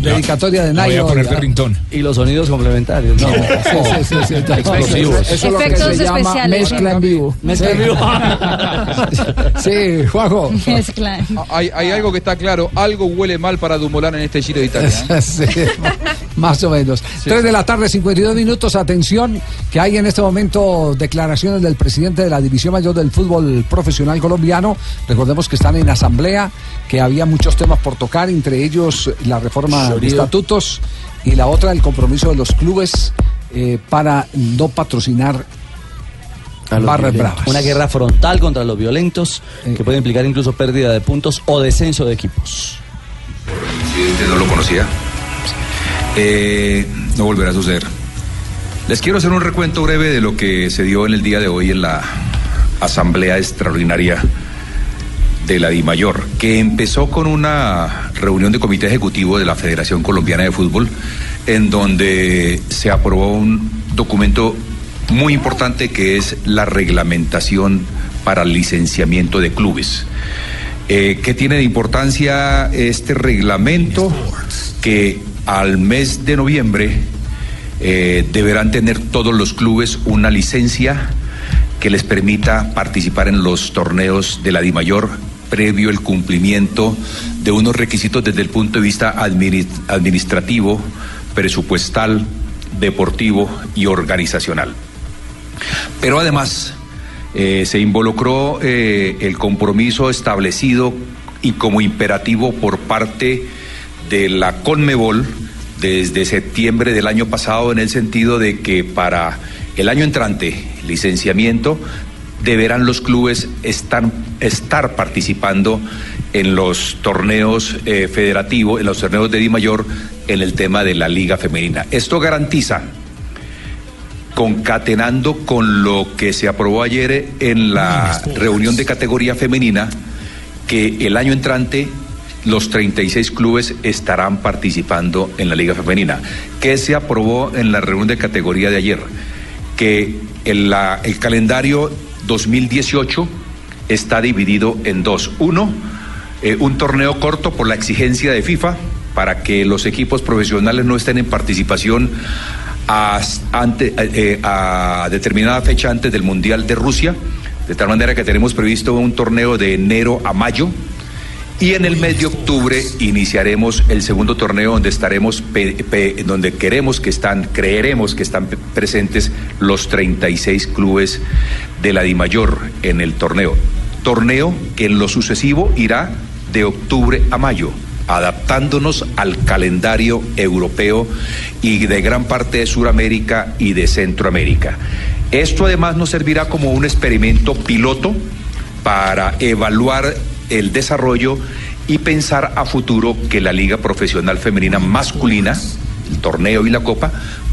[0.00, 1.06] dedicatoria de Voy a Nairo?
[1.08, 1.76] poner rintón.
[1.90, 3.20] Y los sonidos complementarios.
[3.20, 3.28] ¿no?
[3.28, 5.30] Sí, sí, sí, sí, está- Explosivos.
[5.32, 7.36] Eso es lo que se llama mezcla en vivo.
[7.42, 7.96] Mezcla en vivo.
[9.62, 10.52] Sí, Juanjo.
[10.66, 11.18] Mezcla.
[11.48, 14.66] Hay, hay algo que está claro, algo huele mal para Dumoulin en este Giro de
[14.66, 14.90] Italia.
[15.08, 15.68] ¿eh?
[16.34, 17.02] Sí, más o menos.
[17.24, 18.76] 3 de la tarde, 52 minutos.
[18.76, 23.64] Atención, que hay en este momento declaraciones del presidente de la División Mayor del Fútbol
[23.68, 24.76] Profesional Colombiano.
[25.08, 26.50] Recordemos que están en asamblea,
[26.88, 30.80] que había muchos temas por tocar, entre ellos la reforma de estatutos
[31.24, 33.12] y la otra, el compromiso de los clubes
[33.54, 35.46] eh, para no patrocinar
[36.70, 37.34] A los barras violentos.
[37.36, 37.48] bravas.
[37.48, 39.40] Una guerra frontal contra los violentos
[39.76, 42.78] que puede implicar incluso pérdida de puntos o descenso de equipos.
[43.46, 44.86] presidente no lo conocía.
[46.16, 46.86] Eh,
[47.16, 47.84] no volverá a suceder.
[48.88, 51.48] Les quiero hacer un recuento breve de lo que se dio en el día de
[51.48, 52.02] hoy en la
[52.80, 54.22] Asamblea Extraordinaria
[55.46, 60.44] de la DIMAYOR, que empezó con una reunión de comité ejecutivo de la Federación Colombiana
[60.44, 60.88] de Fútbol,
[61.46, 64.54] en donde se aprobó un documento
[65.10, 67.82] muy importante que es la reglamentación
[68.22, 70.06] para el licenciamiento de clubes.
[70.88, 74.12] Eh, ¿Qué tiene de importancia este reglamento?
[74.80, 76.98] Que al mes de noviembre
[77.80, 81.10] eh, deberán tener todos los clubes una licencia
[81.80, 85.10] que les permita participar en los torneos de la DIMAYOR
[85.50, 86.96] previo el cumplimiento
[87.42, 90.80] de unos requisitos desde el punto de vista admini- administrativo,
[91.34, 92.24] presupuestal,
[92.80, 94.74] deportivo y organizacional.
[96.00, 96.74] Pero además
[97.34, 100.94] eh, se involucró eh, el compromiso establecido
[101.42, 103.46] y como imperativo por parte
[104.08, 105.26] de la Conmebol
[105.80, 109.38] desde septiembre del año pasado en el sentido de que para
[109.76, 111.78] el año entrante, licenciamiento,
[112.42, 114.04] deberán los clubes estar,
[114.40, 115.80] estar participando
[116.32, 119.84] en los torneos eh, federativos, en los torneos de Di Mayor,
[120.28, 121.86] en el tema de la Liga Femenina.
[121.90, 122.82] Esto garantiza,
[124.34, 129.88] concatenando con lo que se aprobó ayer en la reunión de categoría femenina,
[130.66, 131.88] que el año entrante
[132.44, 136.20] los 36 clubes estarán participando en la Liga Femenina.
[136.60, 138.98] ¿Qué se aprobó en la reunión de categoría de ayer?
[139.76, 141.90] Que el, la- el calendario
[142.26, 143.26] 2018
[143.88, 145.30] está dividido en dos.
[145.38, 145.72] Uno,
[146.42, 148.76] eh, un torneo corto por la exigencia de FIFA
[149.14, 152.10] para que los equipos profesionales no estén en participación
[153.52, 157.14] ante- eh, a determinada fecha antes del Mundial de Rusia,
[157.66, 160.68] de tal manera que tenemos previsto un torneo de enero a mayo.
[161.60, 165.42] Y en el mes de octubre iniciaremos el segundo torneo donde estaremos,
[166.26, 169.30] donde queremos que están, creeremos que están presentes
[169.60, 171.20] los 36 clubes
[171.80, 173.56] de la DIMAYOR en el torneo.
[174.02, 176.10] Torneo que en lo sucesivo irá
[176.52, 177.70] de octubre a mayo,
[178.08, 181.06] adaptándonos al calendario europeo
[181.62, 184.76] y de gran parte de Sudamérica y de Centroamérica.
[185.30, 188.12] Esto además nos servirá como un experimento piloto
[188.82, 190.14] para evaluar
[190.50, 191.38] el desarrollo
[191.86, 195.58] y pensar a futuro que la Liga Profesional Femenina masculina,
[196.10, 197.12] el torneo y la copa,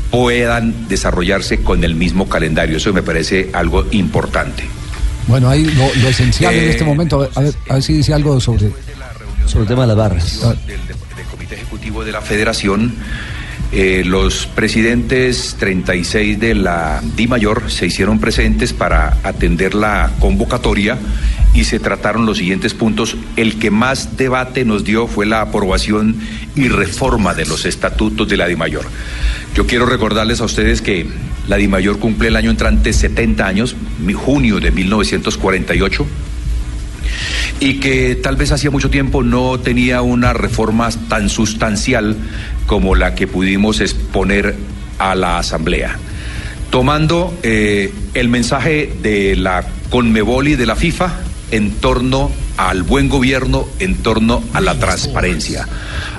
[0.09, 2.77] puedan desarrollarse con el mismo calendario.
[2.77, 4.63] Eso me parece algo importante.
[5.27, 8.13] Bueno, ahí lo, lo esencial en Eh, este momento, a ver, a ver- si dice
[8.13, 8.71] algo sobre,
[9.45, 10.41] sobre el tema de las barras.
[11.29, 12.93] Comité Ejecutivo de la Federación,
[13.71, 20.97] eh, los presidentes 36 de la Di Mayor se hicieron presentes para atender la convocatoria
[21.54, 23.16] y se trataron los siguientes puntos.
[23.36, 26.16] El que más debate nos dio fue la aprobación
[26.56, 28.86] y reforma de los estatutos de la Di Mayor.
[29.56, 31.08] Yo quiero recordarles a ustedes que
[31.47, 33.76] la Di Mayor cumple el año entrante 70 años,
[34.14, 36.06] junio de 1948
[37.60, 42.16] y que tal vez hacía mucho tiempo no tenía una reforma tan sustancial
[42.66, 44.56] como la que pudimos exponer
[44.97, 45.97] a la Asamblea.
[46.70, 51.14] Tomando eh, el mensaje de la Conmebol y de la FIFA
[51.52, 55.68] en torno al buen gobierno, en torno a la transparencia.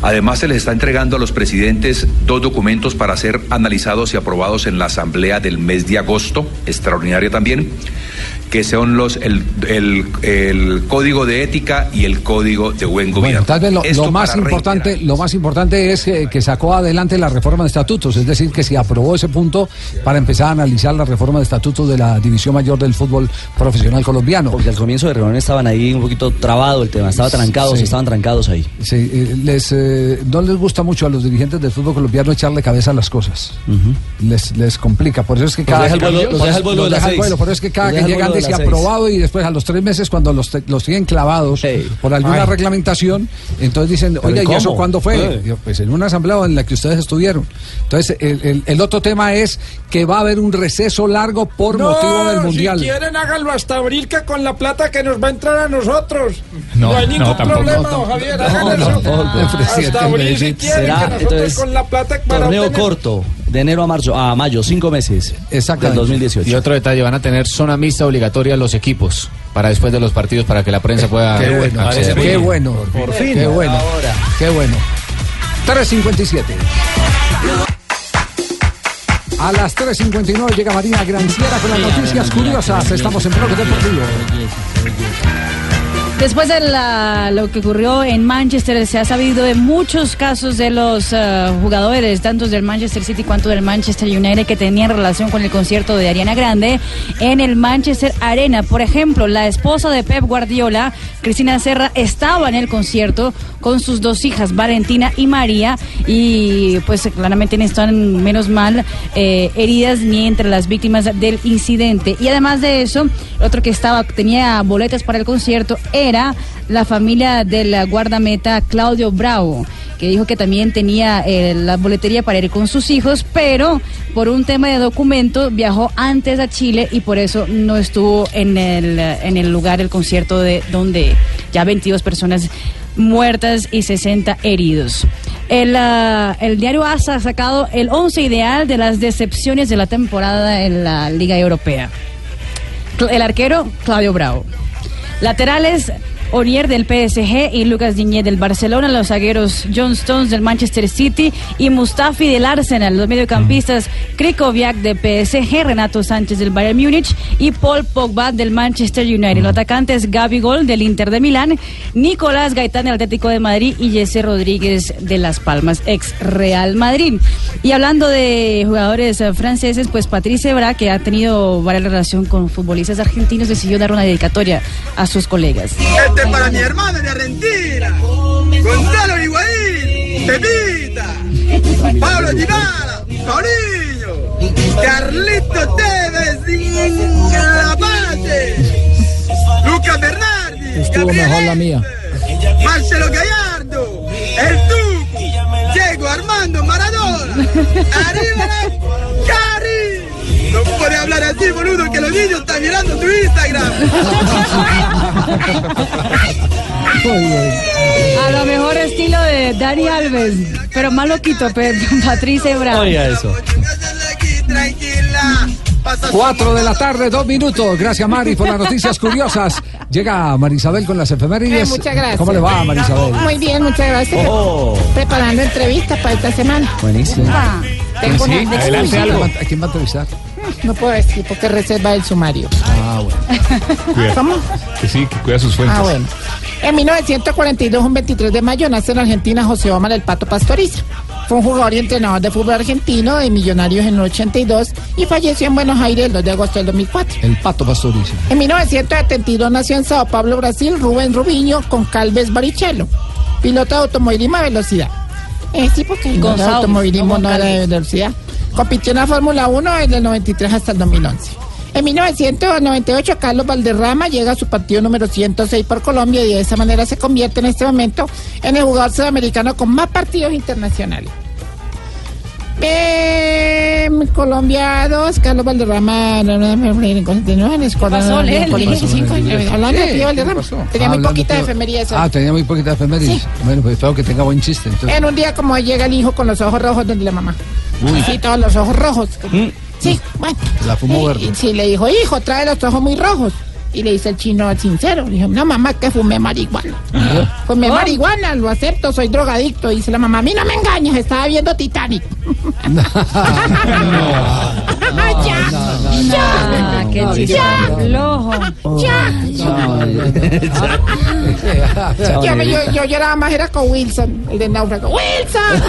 [0.02, 4.66] Además, se les está entregando a los presidentes dos documentos para ser analizados y aprobados
[4.66, 7.70] en la Asamblea del mes de agosto, extraordinaria también,
[8.52, 13.40] que son los el, el- el código de ética y el código de buen gobierno.
[13.40, 17.30] Bueno, tal vez lo, más importante, lo más importante es que, que sacó adelante la
[17.30, 19.70] reforma de estatutos, es decir, que se aprobó ese punto
[20.04, 24.04] para empezar a analizar la reforma de estatutos de la división mayor del fútbol profesional
[24.04, 24.50] colombiano.
[24.50, 27.84] Porque al comienzo de reunión estaban ahí un poquito trabado el tema, estaba trancados, Sí.
[27.84, 28.66] estaban trancados ahí.
[28.82, 32.62] Sí, eh, les, eh, no les gusta mucho a los dirigentes del fútbol colombiano echarle
[32.62, 33.54] cabeza a las cosas.
[34.20, 35.22] les, les complica.
[35.22, 36.64] Por eso es que Los cada deja el que- vuelo- los por deja eso- el
[36.64, 37.18] vuelo los de las deja el seis.
[37.18, 37.36] vuelo.
[37.38, 38.68] Por eso es que cada que llegan las seis.
[38.68, 41.62] aprobado y después a los tres meses cuando los, te- los tienen clavados
[42.00, 42.48] por alguna Ay.
[42.48, 43.28] reglamentación,
[43.60, 45.16] entonces dicen, ¿Pero oye, ¿y eso cuándo fue?
[45.36, 45.42] Eh.
[45.44, 47.46] Yo, pues en una asamblea en la que ustedes estuvieron.
[47.84, 49.58] Entonces, el, el- el otro tema es
[49.90, 52.78] que va a haber un receso largo por motivo del Mundial.
[52.78, 55.68] Si quieren, háganlo hasta abril, que con la plata que nos va a entrar a
[55.68, 56.42] nosotros.
[56.74, 57.60] No, No, hay no, ningún tampoco.
[57.60, 58.38] problema, No, don Javier.
[58.38, 58.90] no, hagan no, eso.
[59.02, 62.62] no, no, hasta abril, si quieren, que Será, nosotros entonces, con la plata para Torneo
[62.64, 65.34] obtener- corto, de enero a marzo, a mayo, cinco meses.
[65.50, 66.48] Del 2018.
[66.48, 70.12] Y otro detalle, van a tener zona mixta obligatoria los equipos para después de los
[70.12, 72.14] partidos para que la prensa pueda Qué bueno, acceder.
[72.14, 72.72] qué bueno.
[72.92, 73.34] Por fin.
[73.34, 73.78] Qué bueno.
[74.38, 74.74] Qué bueno.
[75.66, 76.42] 3.57.
[79.38, 82.90] A las 3.59 llega Marina Granciera con las noticias curiosas.
[82.90, 84.02] Estamos en Bloque Deportivo.
[86.22, 90.70] Después de la- lo que ocurrió en Manchester, se ha sabido de muchos casos de
[90.70, 95.42] los eh, jugadores, tanto del Manchester City cuanto del Manchester United, que tenían relación con
[95.42, 96.78] el concierto de Ariana Grande
[97.18, 98.62] en el Manchester Arena.
[98.62, 100.92] Por ejemplo, la esposa de Pep Guardiola,
[101.22, 107.08] Cristina Serra, estaba en el concierto con sus dos hijas, Valentina y María, y pues
[107.14, 108.84] claramente no están menos mal
[109.16, 112.16] eh, heridas ni entre las víctimas del incidente.
[112.20, 113.08] Y además de eso,
[113.40, 115.78] otro que estaba tenía boletas para el concierto
[116.12, 116.34] era
[116.68, 119.64] la familia del guardameta Claudio Bravo
[120.02, 123.80] que dijo que también tenía eh, la boletería para ir con sus hijos, pero
[124.14, 128.58] por un tema de documento viajó antes a Chile y por eso no estuvo en
[128.58, 131.14] el, en el lugar del concierto de donde
[131.52, 132.50] ya 22 personas
[132.96, 135.06] muertas y 60 heridos.
[135.48, 139.86] El, ah, el diario ASA ha sacado el 11 ideal de las decepciones de la
[139.86, 141.90] temporada en la Liga Europea.
[143.08, 144.44] El arquero, Claudio Bravo.
[145.22, 145.92] Laterales,
[146.32, 151.32] Onier del PSG y Lucas Diñé del Barcelona, los zagueros John Stones del Manchester City
[151.58, 157.52] y Mustafi del Arsenal, los mediocampistas Krikoviak de PSG, Renato Sánchez del Bayern Múnich y
[157.52, 159.42] Paul Pogba del Manchester United.
[159.42, 161.58] Los atacantes Gaby Gol del Inter de Milán,
[161.92, 167.20] Nicolás Gaitán del Atlético de Madrid y Jesse Rodríguez de Las Palmas, ex Real Madrid.
[167.62, 172.48] Y hablando de jugadores eh, franceses, pues Patrice Ebra, que ha tenido varias relación con
[172.48, 174.62] futbolistas argentinos, decidió dar una dedicatoria
[174.96, 175.76] a sus colegas.
[176.06, 181.06] Este es para mi hermano de Argentina, Gonzalo Higuaín, Pepita,
[182.00, 184.38] Pablo Dybala, Paulinho,
[184.82, 186.38] Carlito Tevez,
[187.30, 188.56] Zapate,
[189.64, 191.82] Lucas Bernardi, Estuvo Gabriel mejor la mía.
[192.64, 195.18] Marcelo Gallardo, el Tucu,
[195.74, 197.34] Diego Armando Maradona,
[198.06, 198.48] arriba
[200.82, 203.72] puede hablar así, boludo, que los niños están mirando tu Instagram.
[208.26, 210.34] A lo mejor estilo de Dani Alves,
[210.74, 211.48] pero más loquito,
[212.04, 212.80] Patrice Ebra.
[212.80, 213.34] Oiga eso.
[214.46, 215.48] Tranquila.
[216.10, 217.78] Cuatro de la tarde, dos minutos.
[217.78, 219.60] Gracias, Mari, por las noticias curiosas.
[219.90, 221.68] Llega Marisabel con las efemérides.
[221.68, 222.18] Eh, muchas gracias.
[222.18, 223.12] ¿Cómo le va, Marisabel?
[223.14, 224.26] Muy bien, muchas gracias.
[224.28, 224.78] Oh.
[224.94, 226.72] Preparando entrevistas para esta semana.
[226.80, 227.26] Buenísimo.
[227.28, 227.60] Ah,
[228.00, 229.26] tengo una exclusiva.
[229.26, 230.06] ¿A quién va a entrevistar?
[230.62, 232.48] No puedo decir porque reserva el sumario.
[232.64, 233.94] Ah, bueno.
[233.94, 234.14] Cuida.
[234.14, 234.34] ¿Cómo?
[234.80, 235.76] Que sí, que cuida sus fuentes.
[235.78, 236.06] Ah, bueno.
[236.62, 240.82] En 1942, un 23 de mayo, nace en Argentina José Omar El Pato Pastoriza.
[241.28, 245.46] Fue un jugador y entrenador de fútbol argentino de Millonarios en el 82 y falleció
[245.46, 247.20] en Buenos Aires el 2 de agosto del 2004.
[247.22, 248.12] El pato pastorizo.
[248.28, 252.86] En 1972 nació en Sao Paulo, Brasil, Rubén Rubiño con Calves Barichello,
[253.40, 254.88] piloto de automovilismo a velocidad.
[255.52, 258.12] Eh, sí, porque no Sao, automovilismo no era de velocidad.
[258.54, 261.30] Compitió en la Fórmula 1 desde el 93 hasta el 2011.
[261.74, 266.56] En 1998, Carlos Valderrama llega a su partido número 106 por Colombia y de esa
[266.56, 268.06] manera se convierte en este momento
[268.42, 271.10] en el jugador sudamericano con más partidos internacionales.
[272.64, 278.50] Em, Colombia 2, Carlos Valderrama, no, no, no, no, continúa en escuadra, pasó, no, Leli?
[278.50, 279.32] por ¿Qué pasó, 25 Leli?
[279.32, 279.52] años.
[279.52, 280.42] Hablando de tío Valderrama.
[280.72, 281.92] Tenía muy poquita de- efemerías.
[281.92, 283.26] Ah, tenía muy poquita efemérides.
[283.44, 284.68] Bueno, pues espero que tenga buen chiste.
[284.68, 284.96] entonces.
[284.98, 287.34] En un día como llega el hijo con los ojos rojos donde la mamá.
[287.82, 288.02] Uy.
[288.06, 289.08] Sí, todos los ojos rojos.
[289.80, 290.36] Sí, bueno.
[290.66, 291.24] La fumó Y- verde.
[291.24, 293.32] y sí, le dijo, hijo, trae los ojos muy rojos.
[293.74, 296.74] Y le dice el chino sincero, le dijo, no mamá, que fumé marihuana.
[297.46, 297.74] Fumé Oh.
[297.74, 299.68] marihuana, lo acepto, soy drogadicto.
[299.70, 302.02] Dice la mamá, a mí no me engañas, estaba viendo Titanic.
[305.24, 308.32] ya, Ah, qué ya, chiste ya, flojo.
[308.78, 309.12] ya.
[312.22, 314.88] Yo, me- yo, yo lloraba más, era con Wilson, el de náufrago.
[314.88, 315.62] ¡Wilson!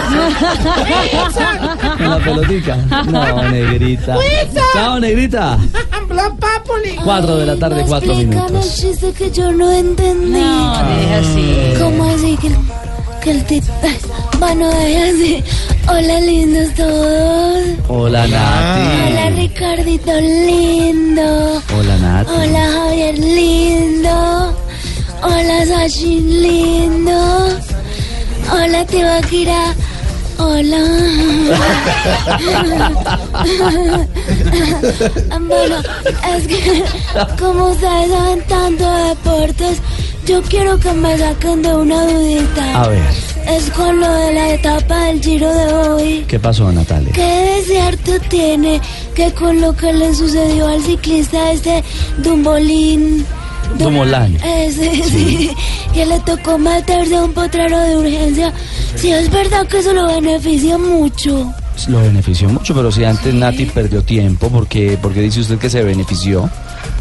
[1.12, 1.78] ¡Wilson!
[1.98, 2.76] Con la pelotica.
[3.06, 4.16] No, negrita.
[4.16, 4.62] Wilson.
[4.72, 5.58] Chao, negrita.
[7.04, 8.76] Cuatro de la tarde, cuatro Explícame el minutos.
[8.76, 10.30] chiste que yo no entendí.
[10.40, 11.74] No, deja así.
[11.78, 12.56] ¿Cómo así que el,
[13.22, 13.64] que el tit...
[14.40, 15.44] Bueno, deja así.
[15.88, 17.62] Hola, lindos todos.
[17.88, 19.12] Hola, Nati.
[19.12, 21.62] Hola, Ricardito lindo.
[21.78, 22.30] Hola, Nati.
[22.32, 24.56] Hola, Javier lindo.
[25.22, 27.48] Hola, Sachin lindo.
[28.52, 29.74] Hola, Tibaquira.
[30.38, 30.78] Hola.
[35.40, 35.76] bueno,
[36.36, 36.84] es que
[37.38, 39.78] como ustedes saben tanto de deportes,
[40.26, 42.82] yo quiero que me saquen de una dudita.
[42.82, 43.02] A ver,
[43.46, 46.24] Es con lo de la etapa del giro de hoy.
[46.26, 47.12] ¿qué pasó, Natalia?
[47.12, 48.80] ¿Qué de cierto tiene
[49.14, 51.84] que con lo que le sucedió al ciclista este
[52.18, 53.24] Dumbolín?
[53.78, 54.38] Dumoulin.
[54.44, 55.50] Ese, sí.
[55.92, 58.52] Que le tocó meterse a un potrero de urgencia.
[58.96, 61.52] Sí, es verdad que eso lo beneficia mucho.
[61.88, 65.82] Lo benefició mucho, pero si antes Nati perdió tiempo, porque porque dice usted que se
[65.82, 66.48] benefició?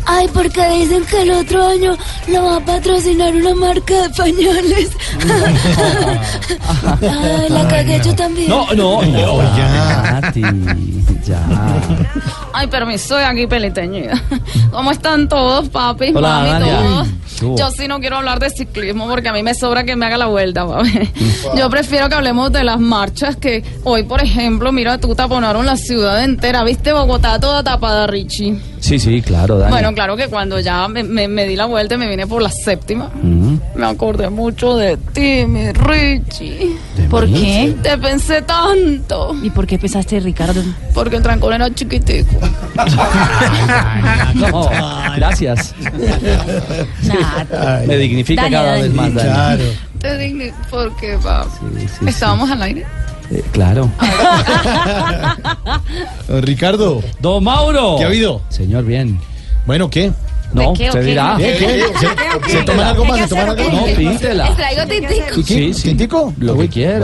[0.05, 1.97] Ay, porque dicen que el otro año
[2.27, 4.89] lo va a patrocinar una marca de pañales.
[7.01, 8.49] Ay, la cagué yo también.
[8.49, 10.19] No, no, no, ya.
[10.21, 10.41] Nati,
[11.25, 11.39] ya.
[12.53, 14.21] Ay, permiso, de aquí peliteñida.
[14.71, 16.11] ¿Cómo están todos, papi?
[16.13, 16.75] Hola, mami, Dania.
[17.39, 17.59] todos?
[17.59, 20.17] Yo sí no quiero hablar de ciclismo porque a mí me sobra que me haga
[20.17, 21.11] la vuelta, papi.
[21.57, 25.77] Yo prefiero que hablemos de las marchas que hoy, por ejemplo, mira, tú taponaron la
[25.77, 26.63] ciudad entera.
[26.63, 28.59] ¿Viste Bogotá toda tapada, Richie?
[28.83, 29.71] Sí, sí, claro, Dani.
[29.71, 32.41] Bueno, claro que cuando ya me, me- me di la vuelta y me vine por
[32.41, 33.09] la séptima,
[33.75, 36.75] me acordé mucho de ti, mi Richie.
[37.09, 37.39] ¿Por mí?
[37.39, 37.75] qué?
[37.81, 39.35] Te pensé tanto.
[39.41, 40.61] ¿Y por qué pensaste, Ricardo?
[40.93, 42.29] Porque el trancón era chiquitico.
[44.35, 44.69] No,
[45.15, 45.73] gracias.
[47.87, 48.81] Me dignifica Dani, cada Dani.
[48.81, 49.63] vez más, Dani.
[49.99, 51.49] Te digni ¿Por qué, papi?
[51.79, 52.85] Sí, sí, ¿Estábamos al aire?
[53.31, 53.89] Eh, claro.
[56.27, 57.01] Don Ricardo.
[57.19, 57.95] Don Mauro.
[57.97, 58.41] ¿Qué ha habido?
[58.49, 59.19] Señor, bien.
[59.65, 60.11] Bueno, ¿qué?
[60.53, 60.99] No, qué, qué?
[61.01, 61.35] dirá.
[61.37, 61.83] ¿Qué, qué?
[62.45, 63.19] ¿Se- se toman algo más?
[63.21, 63.73] ¿Se toman algo más?
[63.89, 64.45] No, píntela.
[64.49, 65.43] ¿Les traigo tintico?
[65.47, 65.97] Sí, sí.
[66.37, 66.99] Lo que quiera.